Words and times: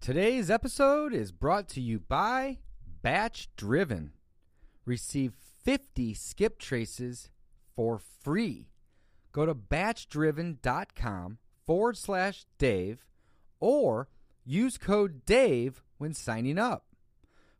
Today's 0.00 0.50
episode 0.50 1.12
is 1.12 1.30
brought 1.30 1.68
to 1.68 1.80
you 1.80 2.00
by 2.00 2.56
Batch 3.02 3.50
Driven. 3.54 4.12
Receive 4.86 5.34
50 5.62 6.14
skip 6.14 6.58
traces 6.58 7.28
for 7.76 7.98
free. 7.98 8.70
Go 9.30 9.44
to 9.44 9.54
batchdriven.com 9.54 11.36
forward 11.66 11.98
slash 11.98 12.46
Dave 12.56 13.04
or 13.60 14.08
use 14.42 14.78
code 14.78 15.26
DAVE 15.26 15.82
when 15.98 16.14
signing 16.14 16.58
up. 16.58 16.86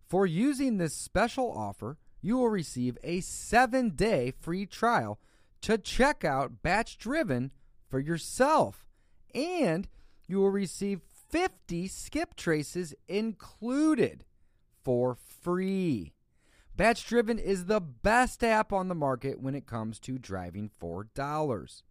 For 0.06 0.24
using 0.24 0.78
this 0.78 0.94
special 0.94 1.52
offer, 1.52 1.98
you 2.22 2.38
will 2.38 2.48
receive 2.48 2.96
a 3.04 3.20
seven 3.20 3.90
day 3.90 4.32
free 4.40 4.64
trial 4.64 5.20
to 5.60 5.76
check 5.76 6.24
out 6.24 6.62
Batch 6.62 6.96
Driven 6.96 7.50
for 7.90 8.00
yourself. 8.00 8.86
And 9.34 9.86
you 10.26 10.38
will 10.38 10.50
receive 10.50 11.02
50 11.30 11.88
skip 11.88 12.34
traces 12.34 12.94
included 13.08 14.24
for 14.82 15.14
free. 15.14 16.12
Batch 16.76 17.06
Driven 17.06 17.38
is 17.38 17.66
the 17.66 17.80
best 17.80 18.42
app 18.42 18.72
on 18.72 18.88
the 18.88 18.94
market 18.94 19.40
when 19.40 19.54
it 19.54 19.66
comes 19.66 19.98
to 20.00 20.18
driving 20.18 20.70
for 20.78 21.04
dollars. 21.14 21.82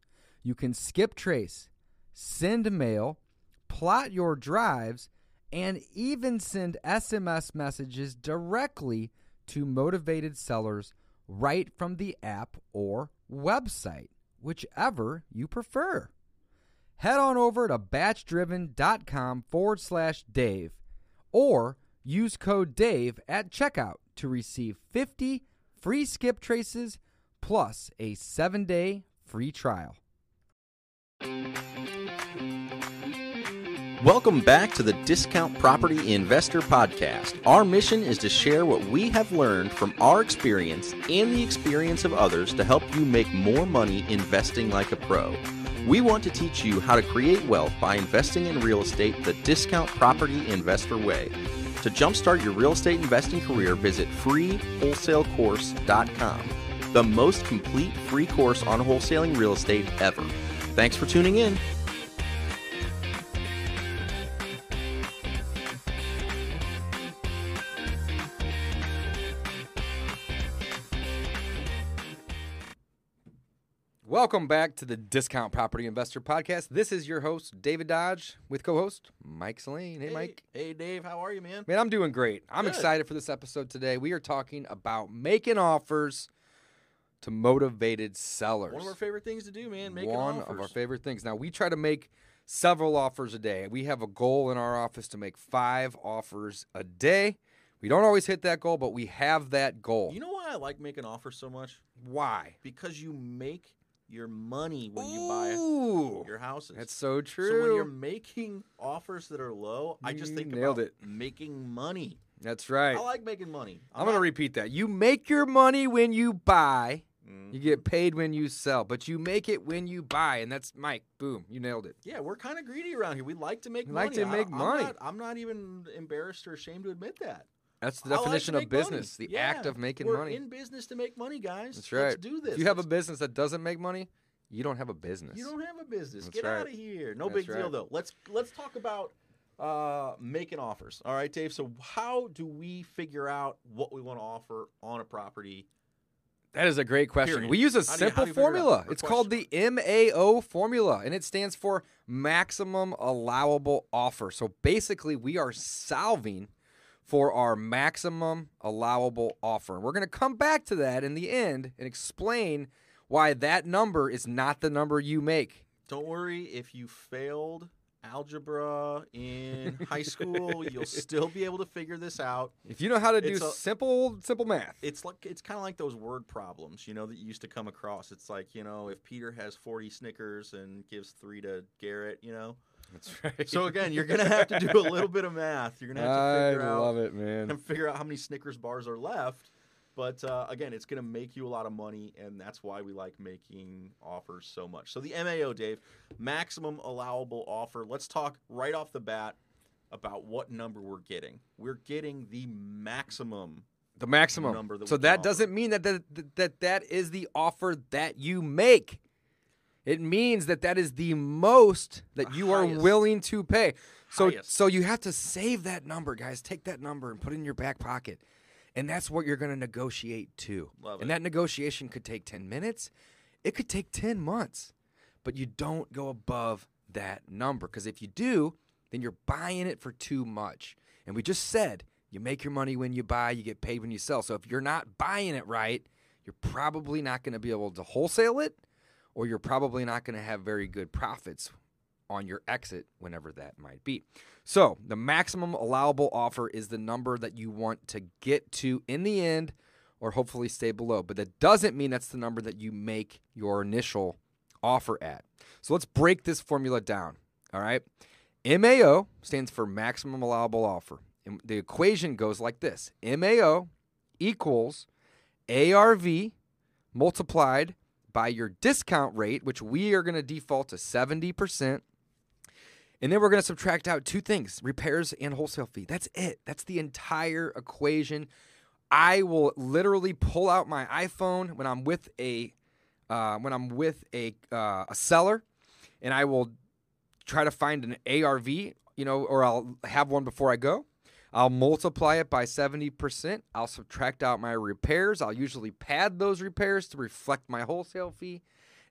You 0.44 0.56
can 0.56 0.74
skip 0.74 1.16
trace, 1.16 1.70
send 2.14 2.70
mail, 2.72 3.20
plot 3.68 4.12
your 4.12 4.36
drives, 4.36 5.10
and 5.52 5.80
even 5.94 6.40
send 6.40 6.78
SMS 6.86 7.54
messages 7.54 8.16
directly 8.16 9.12
to 9.48 9.66
motivated 9.66 10.38
sellers 10.38 10.94
right 11.28 11.70
from 11.78 11.96
the 11.96 12.18
app 12.24 12.58
or 12.74 13.10
website, 13.32 14.10
whichever 14.42 15.24
you 15.32 15.48
prefer. 15.48 16.10
Head 17.00 17.18
on 17.18 17.38
over 17.38 17.70
to 17.70 17.80
batchdriven.com 17.80 19.46
forward 19.48 19.80
slash 19.80 20.26
Dave 20.30 20.74
or 21.32 21.78
use 22.04 22.36
code 22.36 22.76
DAVE 22.76 23.22
at 23.26 23.50
checkout 23.50 23.96
to 24.18 24.28
receive 24.28 24.76
50 24.92 25.44
free 25.80 26.04
skip 26.04 26.42
traces 26.42 26.98
plus 27.42 27.90
a 28.00 28.16
seven 28.16 28.66
day 28.66 29.06
free 29.24 29.50
trial. 29.50 29.96
Welcome 34.04 34.42
back 34.42 34.74
to 34.74 34.84
the 34.84 34.94
Discount 35.06 35.58
Property 35.58 36.14
Investor 36.14 36.60
Podcast. 36.60 37.40
Our 37.46 37.64
mission 37.64 38.04
is 38.04 38.18
to 38.18 38.28
share 38.28 38.66
what 38.66 38.84
we 38.88 39.10
have 39.12 39.32
learned 39.32 39.72
from 39.72 39.94
our 40.02 40.22
experience 40.22 40.92
and 41.10 41.34
the 41.34 41.44
experience 41.44 42.04
of 42.04 42.12
others 42.14 42.54
to 42.56 42.66
help 42.66 42.84
you 42.94 43.06
make 43.06 43.34
more 43.34 43.66
money 43.66 44.04
investing 44.10 44.70
like 44.70 44.92
a 44.92 44.98
pro. 44.98 45.34
We 45.88 46.02
want 46.02 46.24
to 46.26 46.30
teach 46.30 46.64
you 46.64 46.80
how 46.80 46.96
to 46.96 47.02
create 47.02 47.44
wealth 47.46 47.74
by 47.80 47.96
investing 47.96 48.46
in 48.46 48.60
real 48.60 48.82
estate 48.82 49.24
the 49.24 49.34
Discount 49.34 49.90
Property 49.90 50.48
Investor 50.48 50.98
way. 50.98 51.30
To 51.84 51.90
jumpstart 51.90 52.44
your 52.44 52.54
real 52.54 52.74
estate 52.74 53.00
investing 53.00 53.40
career, 53.42 53.76
visit 53.76 54.10
freewholesalecourse.com, 54.10 56.42
the 56.94 57.04
most 57.04 57.46
complete 57.46 57.94
free 57.94 58.26
course 58.26 58.64
on 58.64 58.84
wholesaling 58.84 59.38
real 59.38 59.54
estate 59.54 59.86
ever. 60.02 60.24
Thanks 60.76 60.96
for 60.96 61.06
tuning 61.06 61.38
in. 61.38 61.58
Welcome 74.20 74.48
back 74.48 74.76
to 74.76 74.86
the 74.86 74.98
Discount 74.98 75.54
Property 75.54 75.86
Investor 75.86 76.20
Podcast. 76.20 76.68
This 76.68 76.92
is 76.92 77.08
your 77.08 77.22
host, 77.22 77.62
David 77.62 77.88
Dodge, 77.88 78.36
with 78.50 78.64
co 78.64 78.76
host 78.76 79.12
Mike 79.24 79.62
Slane. 79.62 80.02
Hey, 80.02 80.10
Mike. 80.10 80.44
Hey, 80.54 80.74
Dave. 80.74 81.06
How 81.06 81.24
are 81.24 81.32
you, 81.32 81.40
man? 81.40 81.64
Man, 81.68 81.80
I'm 81.80 81.88
doing 81.88 82.12
great. 82.12 82.44
I'm 82.50 82.66
Good. 82.66 82.74
excited 82.74 83.08
for 83.08 83.14
this 83.14 83.30
episode 83.30 83.70
today. 83.70 83.98
We 83.98 84.12
are 84.12 84.20
talking 84.20 84.66
about 84.70 85.10
making 85.10 85.58
offers 85.58 86.28
to 87.22 87.32
motivated 87.32 88.18
sellers. 88.18 88.74
One 88.74 88.82
of 88.82 88.90
our 88.90 88.94
favorite 88.94 89.24
things 89.24 89.46
to 89.46 89.52
do, 89.52 89.70
man. 89.70 89.94
Making 89.94 90.10
One 90.10 90.40
offers. 90.40 90.50
of 90.50 90.60
our 90.60 90.68
favorite 90.68 91.02
things. 91.02 91.24
Now, 91.24 91.36
we 91.36 91.50
try 91.50 91.70
to 91.70 91.78
make 91.78 92.12
several 92.46 92.98
offers 92.98 93.34
a 93.34 93.40
day. 93.40 93.70
We 93.70 93.86
have 93.86 94.02
a 94.02 94.08
goal 94.08 94.52
in 94.52 94.58
our 94.58 94.78
office 94.78 95.08
to 95.10 95.18
make 95.18 95.38
five 95.38 95.96
offers 96.04 96.66
a 96.76 96.84
day. 96.84 97.38
We 97.80 97.88
don't 97.88 98.04
always 98.04 98.26
hit 98.26 98.42
that 98.42 98.60
goal, 98.60 98.78
but 98.78 98.90
we 98.90 99.06
have 99.06 99.52
that 99.52 99.82
goal. 99.82 100.12
You 100.14 100.20
know 100.20 100.34
why 100.34 100.48
I 100.50 100.58
like 100.58 100.78
making 100.82 101.06
offers 101.06 101.38
so 101.38 101.50
much? 101.50 101.80
why? 102.04 102.56
Because 102.62 103.02
you 103.02 103.14
make 103.14 103.74
your 104.10 104.28
money 104.28 104.90
when 104.94 105.08
you 105.10 105.28
buy 105.28 105.52
Ooh, 105.54 106.24
your 106.28 106.38
houses. 106.40 106.76
that's 106.78 106.94
so 106.94 107.22
true. 107.22 107.50
So 107.50 107.62
when 107.68 107.76
you're 107.76 107.86
making 107.86 108.64
offers 108.80 109.28
that 109.30 109.40
are 109.40 109.54
low, 109.54 109.98
I 110.04 110.14
just 110.14 110.32
You 110.32 110.38
think 110.38 110.54
nailed 110.54 110.80
about 110.80 110.88
it. 110.88 110.94
making 111.06 111.70
money. 111.70 112.20
that's 112.42 112.70
right. 112.70 112.96
I 112.96 113.00
like 113.02 113.24
making 113.24 113.52
money. 113.52 113.82
I'm 113.94 114.06
going 114.06 114.16
to 114.16 114.22
repeat 114.22 114.54
that. 114.56 114.72
You 114.72 114.88
make 114.88 115.30
your 115.30 115.46
money 115.46 115.88
when 115.88 116.14
you 116.14 116.34
buy. 116.34 117.04
You 117.26 117.34
mm-hmm. 117.36 117.60
get 117.60 117.84
paid 117.84 118.16
when 118.16 118.34
you 118.34 118.48
sell, 118.48 118.84
but 118.84 119.08
you 119.08 119.20
make 119.20 119.50
it 119.50 119.64
when 119.64 119.86
you 119.86 120.02
buy, 120.02 120.38
and 120.38 120.52
that's 120.52 120.74
Mike. 120.76 121.04
Boom, 121.20 121.46
you 121.48 121.60
nailed 121.60 121.86
it. 121.86 121.96
Yeah, 122.04 122.22
we're 122.22 122.36
kind 122.36 122.58
of 122.58 122.66
greedy 122.66 122.96
around 122.96 123.16
here. 123.16 123.24
We 123.24 123.36
like 123.36 123.62
to 123.64 123.70
make 123.70 123.86
We 123.86 123.94
money. 123.94 124.08
like 124.08 124.16
to 124.16 124.24
I- 124.24 124.32
make 124.32 124.48
I'm 124.48 124.58
money. 124.58 124.84
not- 124.84 124.96
I'm 125.00 125.18
not 125.20 125.38
even 125.38 125.86
embarrassed 125.96 126.48
or 126.48 126.54
ashamed 126.54 126.86
to 126.86 126.90
admit 126.90 127.20
that. 127.22 127.46
That's 127.82 128.02
the 128.02 128.10
I 128.10 128.16
like 128.18 128.24
definition 128.26 128.56
of 128.56 128.62
make 128.62 128.72
money. 128.72 128.84
business, 128.84 129.18
the 129.18 129.30
Yeah, 129.32 129.40
act 129.40 129.66
of 129.66 129.78
making 129.78 130.08
we're 130.08 130.18
money. 130.18 130.36
in 130.36 130.50
business 130.50 130.86
to 130.88 130.96
make 130.96 131.18
money, 131.18 131.40
guys. 131.40 131.76
That's 131.76 131.92
right. 131.92 132.02
Let's 132.02 132.16
right. 132.16 132.22
do 132.22 132.42
this. 132.42 132.54
If 132.54 132.60
you 132.60 132.66
have 132.66 132.78
a 132.78 132.82
Let's- 132.82 132.88
business 132.90 133.20
that 133.20 133.34
doesn't 133.34 133.64
make 133.64 133.80
money, 133.80 134.10
you 134.50 134.64
don't 134.64 134.78
have 134.78 134.90
a 134.90 134.94
business. 134.94 135.38
You 135.38 135.46
don't 135.46 135.62
have 135.66 135.80
a 135.80 135.86
business. 135.86 136.26
That's 136.26 136.36
Get 136.36 136.44
right. 136.44 136.60
out 136.62 136.68
of 136.68 136.74
here. 136.74 137.14
No 137.16 137.30
That's 137.30 137.46
big 137.46 137.56
deal 137.56 137.70
though. 137.70 137.88
Let's 137.92 138.14
let's 138.30 138.52
talk 138.52 138.76
about 138.76 139.14
uh, 139.60 140.16
making 140.20 140.60
offers. 140.60 141.02
All 141.06 141.14
right, 141.14 141.32
Dave. 141.32 141.54
So 141.54 141.72
how 141.80 142.30
do 142.34 142.46
we 142.46 142.84
figure 142.84 143.28
out 143.28 143.60
what 143.74 143.94
we 143.94 144.02
want 144.02 144.18
to 144.20 144.24
offer 144.24 144.70
on 144.82 145.00
a 145.02 145.06
property? 145.06 145.68
That 146.54 146.66
is 146.66 146.78
a 146.80 146.84
great 146.84 147.10
question. 147.10 147.36
Period. 147.36 147.52
We 147.52 147.60
use 147.60 147.76
a 147.76 147.80
How 147.80 147.84
simple 147.84 148.24
you 148.24 148.34
figure 148.34 148.42
it 148.42 148.44
formula. 148.44 148.86
It's 148.90 149.02
called 149.04 149.30
the 149.30 149.48
MAO 149.54 150.42
formula, 150.42 151.02
and 151.06 151.14
it 151.14 151.24
stands 151.24 151.56
for 151.56 151.84
maximum 152.08 152.94
allowable 152.98 153.86
offer. 153.94 154.32
So 154.32 154.54
basically, 154.64 155.16
we 155.16 155.38
are 155.38 155.52
solving 155.52 156.48
for 157.10 157.34
our 157.34 157.56
maximum 157.56 158.50
allowable 158.62 159.36
offer. 159.42 159.74
And 159.74 159.84
we're 159.84 159.94
going 159.94 160.04
to 160.04 160.08
come 160.08 160.36
back 160.36 160.64
to 160.66 160.76
that 160.76 161.04
in 161.04 161.16
the 161.16 161.32
end 161.32 161.72
and 161.80 161.88
explain 161.88 162.68
why 163.08 163.34
that 163.34 163.66
number 163.66 164.12
is 164.12 164.28
not 164.28 164.62
the 164.62 164.70
number 164.70 165.00
you 165.00 165.20
make. 165.20 165.66
Don't 165.88 166.06
worry 166.06 166.44
if 166.44 166.76
you 166.76 166.88
failed 166.88 167.68
algebra 168.04 169.04
in 169.12 169.80
high 169.90 170.04
school, 170.04 170.64
you'll 170.72 170.86
still 170.86 171.28
be 171.28 171.46
able 171.46 171.58
to 171.58 171.66
figure 171.66 171.98
this 171.98 172.20
out. 172.20 172.52
If 172.68 172.80
you 172.80 172.90
know 172.90 173.00
how 173.00 173.12
to 173.12 173.22
do 173.22 173.34
a- 173.34 173.40
simple 173.40 174.20
simple 174.22 174.46
math. 174.46 174.78
It's 174.84 175.04
like 175.04 175.26
it's 175.26 175.42
kind 175.42 175.58
of 175.58 175.64
like 175.64 175.78
those 175.78 175.96
word 175.96 176.28
problems, 176.28 176.88
you 176.88 176.94
know, 176.94 177.08
that 177.08 177.18
you 177.18 177.26
used 177.26 177.42
to 177.42 177.48
come 177.48 177.68
across. 177.68 178.12
It's 178.12 178.30
like, 178.30 178.54
you 178.54 178.64
know, 178.64 178.90
if 178.90 179.04
Peter 179.04 179.32
has 179.32 179.56
40 179.56 179.90
Snickers 179.90 180.54
and 180.54 180.88
gives 180.90 181.10
3 181.14 181.42
to 181.42 181.64
Garrett, 181.82 182.20
you 182.22 182.34
know. 182.34 182.56
That's 182.94 183.12
right. 183.24 183.50
So 183.50 183.66
again, 183.66 183.94
you're 183.94 184.06
going 184.06 184.20
to 184.20 184.28
have 184.28 184.48
to 184.48 184.60
do 184.60 184.70
a 184.80 184.82
little 184.82 185.08
bit 185.08 185.26
of 185.26 185.34
math. 185.34 185.82
You're 185.82 185.94
going 185.94 186.04
to 186.04 186.10
have 186.10 186.16
to 186.18 186.22
I 186.22 186.50
figure 186.52 186.62
out 186.70 186.82
love 186.82 186.98
it, 186.98 187.14
man. 187.14 187.52
and 187.52 187.62
figure 187.62 187.88
out 187.88 187.98
how 187.98 188.04
many 188.04 188.18
Snickers 188.18 188.58
bars 188.58 188.88
are 188.88 188.98
left. 188.98 189.52
But 189.96 190.24
uh, 190.24 190.46
again, 190.50 190.72
it's 190.74 190.86
going 190.86 191.02
to 191.02 191.08
make 191.08 191.36
you 191.36 191.46
a 191.46 191.50
lot 191.50 191.66
of 191.66 191.74
money, 191.74 192.14
and 192.18 192.40
that's 192.40 192.64
why 192.64 192.82
we 192.82 192.94
like 192.94 193.20
making 193.20 193.92
offers 194.02 194.50
so 194.54 194.66
much. 194.68 194.94
So 194.94 195.02
the 195.02 195.14
MAO, 195.24 195.52
Dave, 195.52 195.80
maximum 196.18 196.80
allowable 196.80 197.44
offer. 197.48 197.86
Let's 197.86 198.08
talk 198.08 198.38
right 198.48 198.74
off 198.74 198.94
the 198.94 199.02
bat 199.02 199.36
about 199.92 200.24
what 200.24 200.52
number 200.52 200.80
we're 200.82 201.00
getting. 201.02 201.40
We're 201.58 201.80
getting 201.86 202.28
the 202.30 202.48
maximum. 202.48 203.64
The 203.98 204.08
maximum. 204.08 204.54
number 204.54 204.78
that 204.78 204.88
so 204.88 204.96
that 204.98 205.20
offer. 205.20 205.24
doesn't 205.30 205.54
mean 205.54 205.72
that 205.72 205.84
that, 205.84 206.36
that 206.38 206.60
that 206.62 206.84
is 206.90 207.12
the 207.12 207.28
offer 207.36 207.76
that 207.90 208.18
you 208.18 208.42
make. 208.42 209.00
It 209.90 210.00
means 210.00 210.46
that 210.46 210.62
that 210.62 210.78
is 210.78 210.92
the 210.92 211.16
most 211.16 212.04
that 212.14 212.30
The 212.30 212.38
you 212.38 212.52
are 212.52 212.64
willing 212.64 213.22
to 213.22 213.44
pay. 213.44 213.74
So 214.12 214.30
Highest. 214.30 214.54
so 214.54 214.68
you 214.68 214.84
have 214.84 215.00
to 215.00 215.12
save 215.12 215.64
that 215.64 215.84
number, 215.84 216.14
guys. 216.14 216.44
Take 216.44 216.66
that 216.66 216.80
number 216.80 217.10
and 217.10 217.20
put 217.20 217.34
it 217.34 217.38
in 217.38 217.44
your 217.44 217.56
back 217.56 217.80
pocket. 217.80 218.20
And 218.76 218.88
that's 218.88 219.10
what 219.10 219.26
you're 219.26 219.36
going 219.36 219.50
to 219.50 219.58
negotiate 219.58 220.30
to. 220.38 220.70
Love 220.80 221.02
and 221.02 221.10
it. 221.10 221.14
that 221.16 221.24
negotiation 221.24 221.90
could 221.90 222.06
take 222.06 222.24
10 222.24 222.48
minutes. 222.48 222.92
It 223.44 223.56
could 223.56 223.68
take 223.68 223.92
10 223.92 224.20
months. 224.20 224.74
But 225.24 225.38
you 225.38 225.48
don't 225.48 225.92
go 225.92 226.10
above 226.10 226.68
that 226.94 227.24
number 227.28 227.66
because 227.66 227.88
if 227.88 228.00
you 228.00 228.08
do, 228.10 228.54
then 228.92 229.02
you're 229.02 229.18
buying 229.26 229.66
it 229.66 229.82
for 229.82 229.92
too 229.92 230.24
much. 230.24 230.78
And 231.08 231.16
we 231.16 231.24
just 231.24 231.48
said 231.48 231.84
you 232.12 232.20
make 232.20 232.44
your 232.44 232.54
money 232.54 232.76
when 232.76 232.94
you 232.94 233.02
buy, 233.02 233.32
you 233.32 233.42
get 233.42 233.60
paid 233.60 233.82
when 233.82 233.90
you 233.90 233.98
sell. 233.98 234.22
So 234.22 234.36
if 234.36 234.46
you're 234.46 234.62
not 234.62 235.00
buying 235.00 235.34
it 235.34 235.48
right, 235.48 235.82
you're 236.28 236.36
probably 236.42 237.02
not 237.02 237.24
going 237.24 237.34
to 237.34 237.40
be 237.40 237.50
able 237.50 237.72
to 237.72 237.82
wholesale 237.82 238.40
it 238.40 238.54
or 239.16 239.26
you're 239.26 239.40
probably 239.40 239.86
not 239.86 240.04
going 240.04 240.16
to 240.16 240.24
have 240.24 240.42
very 240.42 240.68
good 240.68 240.92
profits 240.92 241.52
on 242.10 242.28
your 242.28 242.42
exit 242.48 242.86
whenever 242.98 243.32
that 243.32 243.60
might 243.60 243.84
be. 243.84 244.04
So, 244.44 244.78
the 244.86 244.96
maximum 244.96 245.54
allowable 245.54 246.10
offer 246.12 246.48
is 246.48 246.70
the 246.70 246.78
number 246.78 247.18
that 247.18 247.38
you 247.38 247.52
want 247.52 247.88
to 247.90 248.02
get 248.22 248.52
to 248.54 248.82
in 248.88 249.04
the 249.04 249.24
end 249.24 249.54
or 250.00 250.12
hopefully 250.12 250.48
stay 250.50 250.72
below. 250.72 251.04
But 251.04 251.18
that 251.18 251.40
doesn't 251.40 251.78
mean 251.78 251.92
that's 251.92 252.08
the 252.08 252.18
number 252.18 252.42
that 252.42 252.60
you 252.60 252.72
make 252.72 253.22
your 253.36 253.62
initial 253.62 254.18
offer 254.64 254.98
at. 255.04 255.24
So, 255.62 255.74
let's 255.74 255.86
break 255.86 256.24
this 256.24 256.42
formula 256.42 256.82
down. 256.82 257.18
All 257.54 257.62
right. 257.62 257.84
MAO 258.46 259.08
stands 259.22 259.52
for 259.52 259.66
maximum 259.66 260.22
allowable 260.22 260.66
offer. 260.66 261.00
And 261.26 261.42
the 261.46 261.58
equation 261.58 262.16
goes 262.16 262.40
like 262.40 262.60
this 262.60 262.92
MAO 263.04 263.68
equals 264.20 264.88
ARV 265.50 266.32
multiplied 266.94 267.76
by 268.14 268.28
your 268.28 268.50
discount 268.62 269.16
rate, 269.16 269.44
which 269.44 269.62
we 269.62 269.94
are 269.94 270.04
going 270.04 270.16
to 270.16 270.24
default 270.24 270.70
to 270.70 270.76
70%. 270.76 271.82
And 273.02 273.12
then 273.12 273.22
we're 273.22 273.30
going 273.30 273.42
to 273.42 273.46
subtract 273.46 273.88
out 273.88 274.04
two 274.06 274.22
things 274.22 274.60
repairs 274.62 275.14
and 275.14 275.34
wholesale 275.34 275.70
fee. 275.72 275.86
That's 275.88 276.10
it. 276.14 276.40
That's 276.46 276.64
the 276.64 276.80
entire 276.80 277.54
equation. 277.56 278.28
I 278.92 279.22
will 279.22 279.54
literally 279.56 280.14
pull 280.14 280.50
out 280.50 280.68
my 280.68 280.86
iPhone 280.86 281.54
when 281.54 281.68
I'm 281.68 281.84
with 281.84 282.10
a 282.20 282.54
uh, 283.10 283.38
when 283.38 283.54
I'm 283.54 283.70
with 283.70 284.04
a 284.14 284.36
uh, 284.52 284.86
a 284.90 284.96
seller, 284.96 285.44
and 286.02 286.14
I 286.14 286.26
will 286.26 286.52
try 287.26 287.44
to 287.44 287.52
find 287.52 287.84
an 287.84 287.98
ARV, 288.08 288.48
you 288.48 288.74
know, 288.98 289.24
or 289.24 289.44
I'll 289.44 289.78
have 289.84 290.10
one 290.10 290.24
before 290.24 290.52
I 290.52 290.56
go. 290.58 290.86
I'll 291.32 291.50
multiply 291.50 292.16
it 292.16 292.30
by 292.30 292.46
70%. 292.46 293.42
I'll 293.54 293.68
subtract 293.68 294.24
out 294.24 294.40
my 294.40 294.52
repairs. 294.52 295.22
I'll 295.22 295.34
usually 295.34 295.72
pad 295.72 296.18
those 296.18 296.42
repairs 296.42 296.88
to 296.90 296.98
reflect 296.98 297.50
my 297.50 297.62
wholesale 297.62 298.12
fee. 298.12 298.42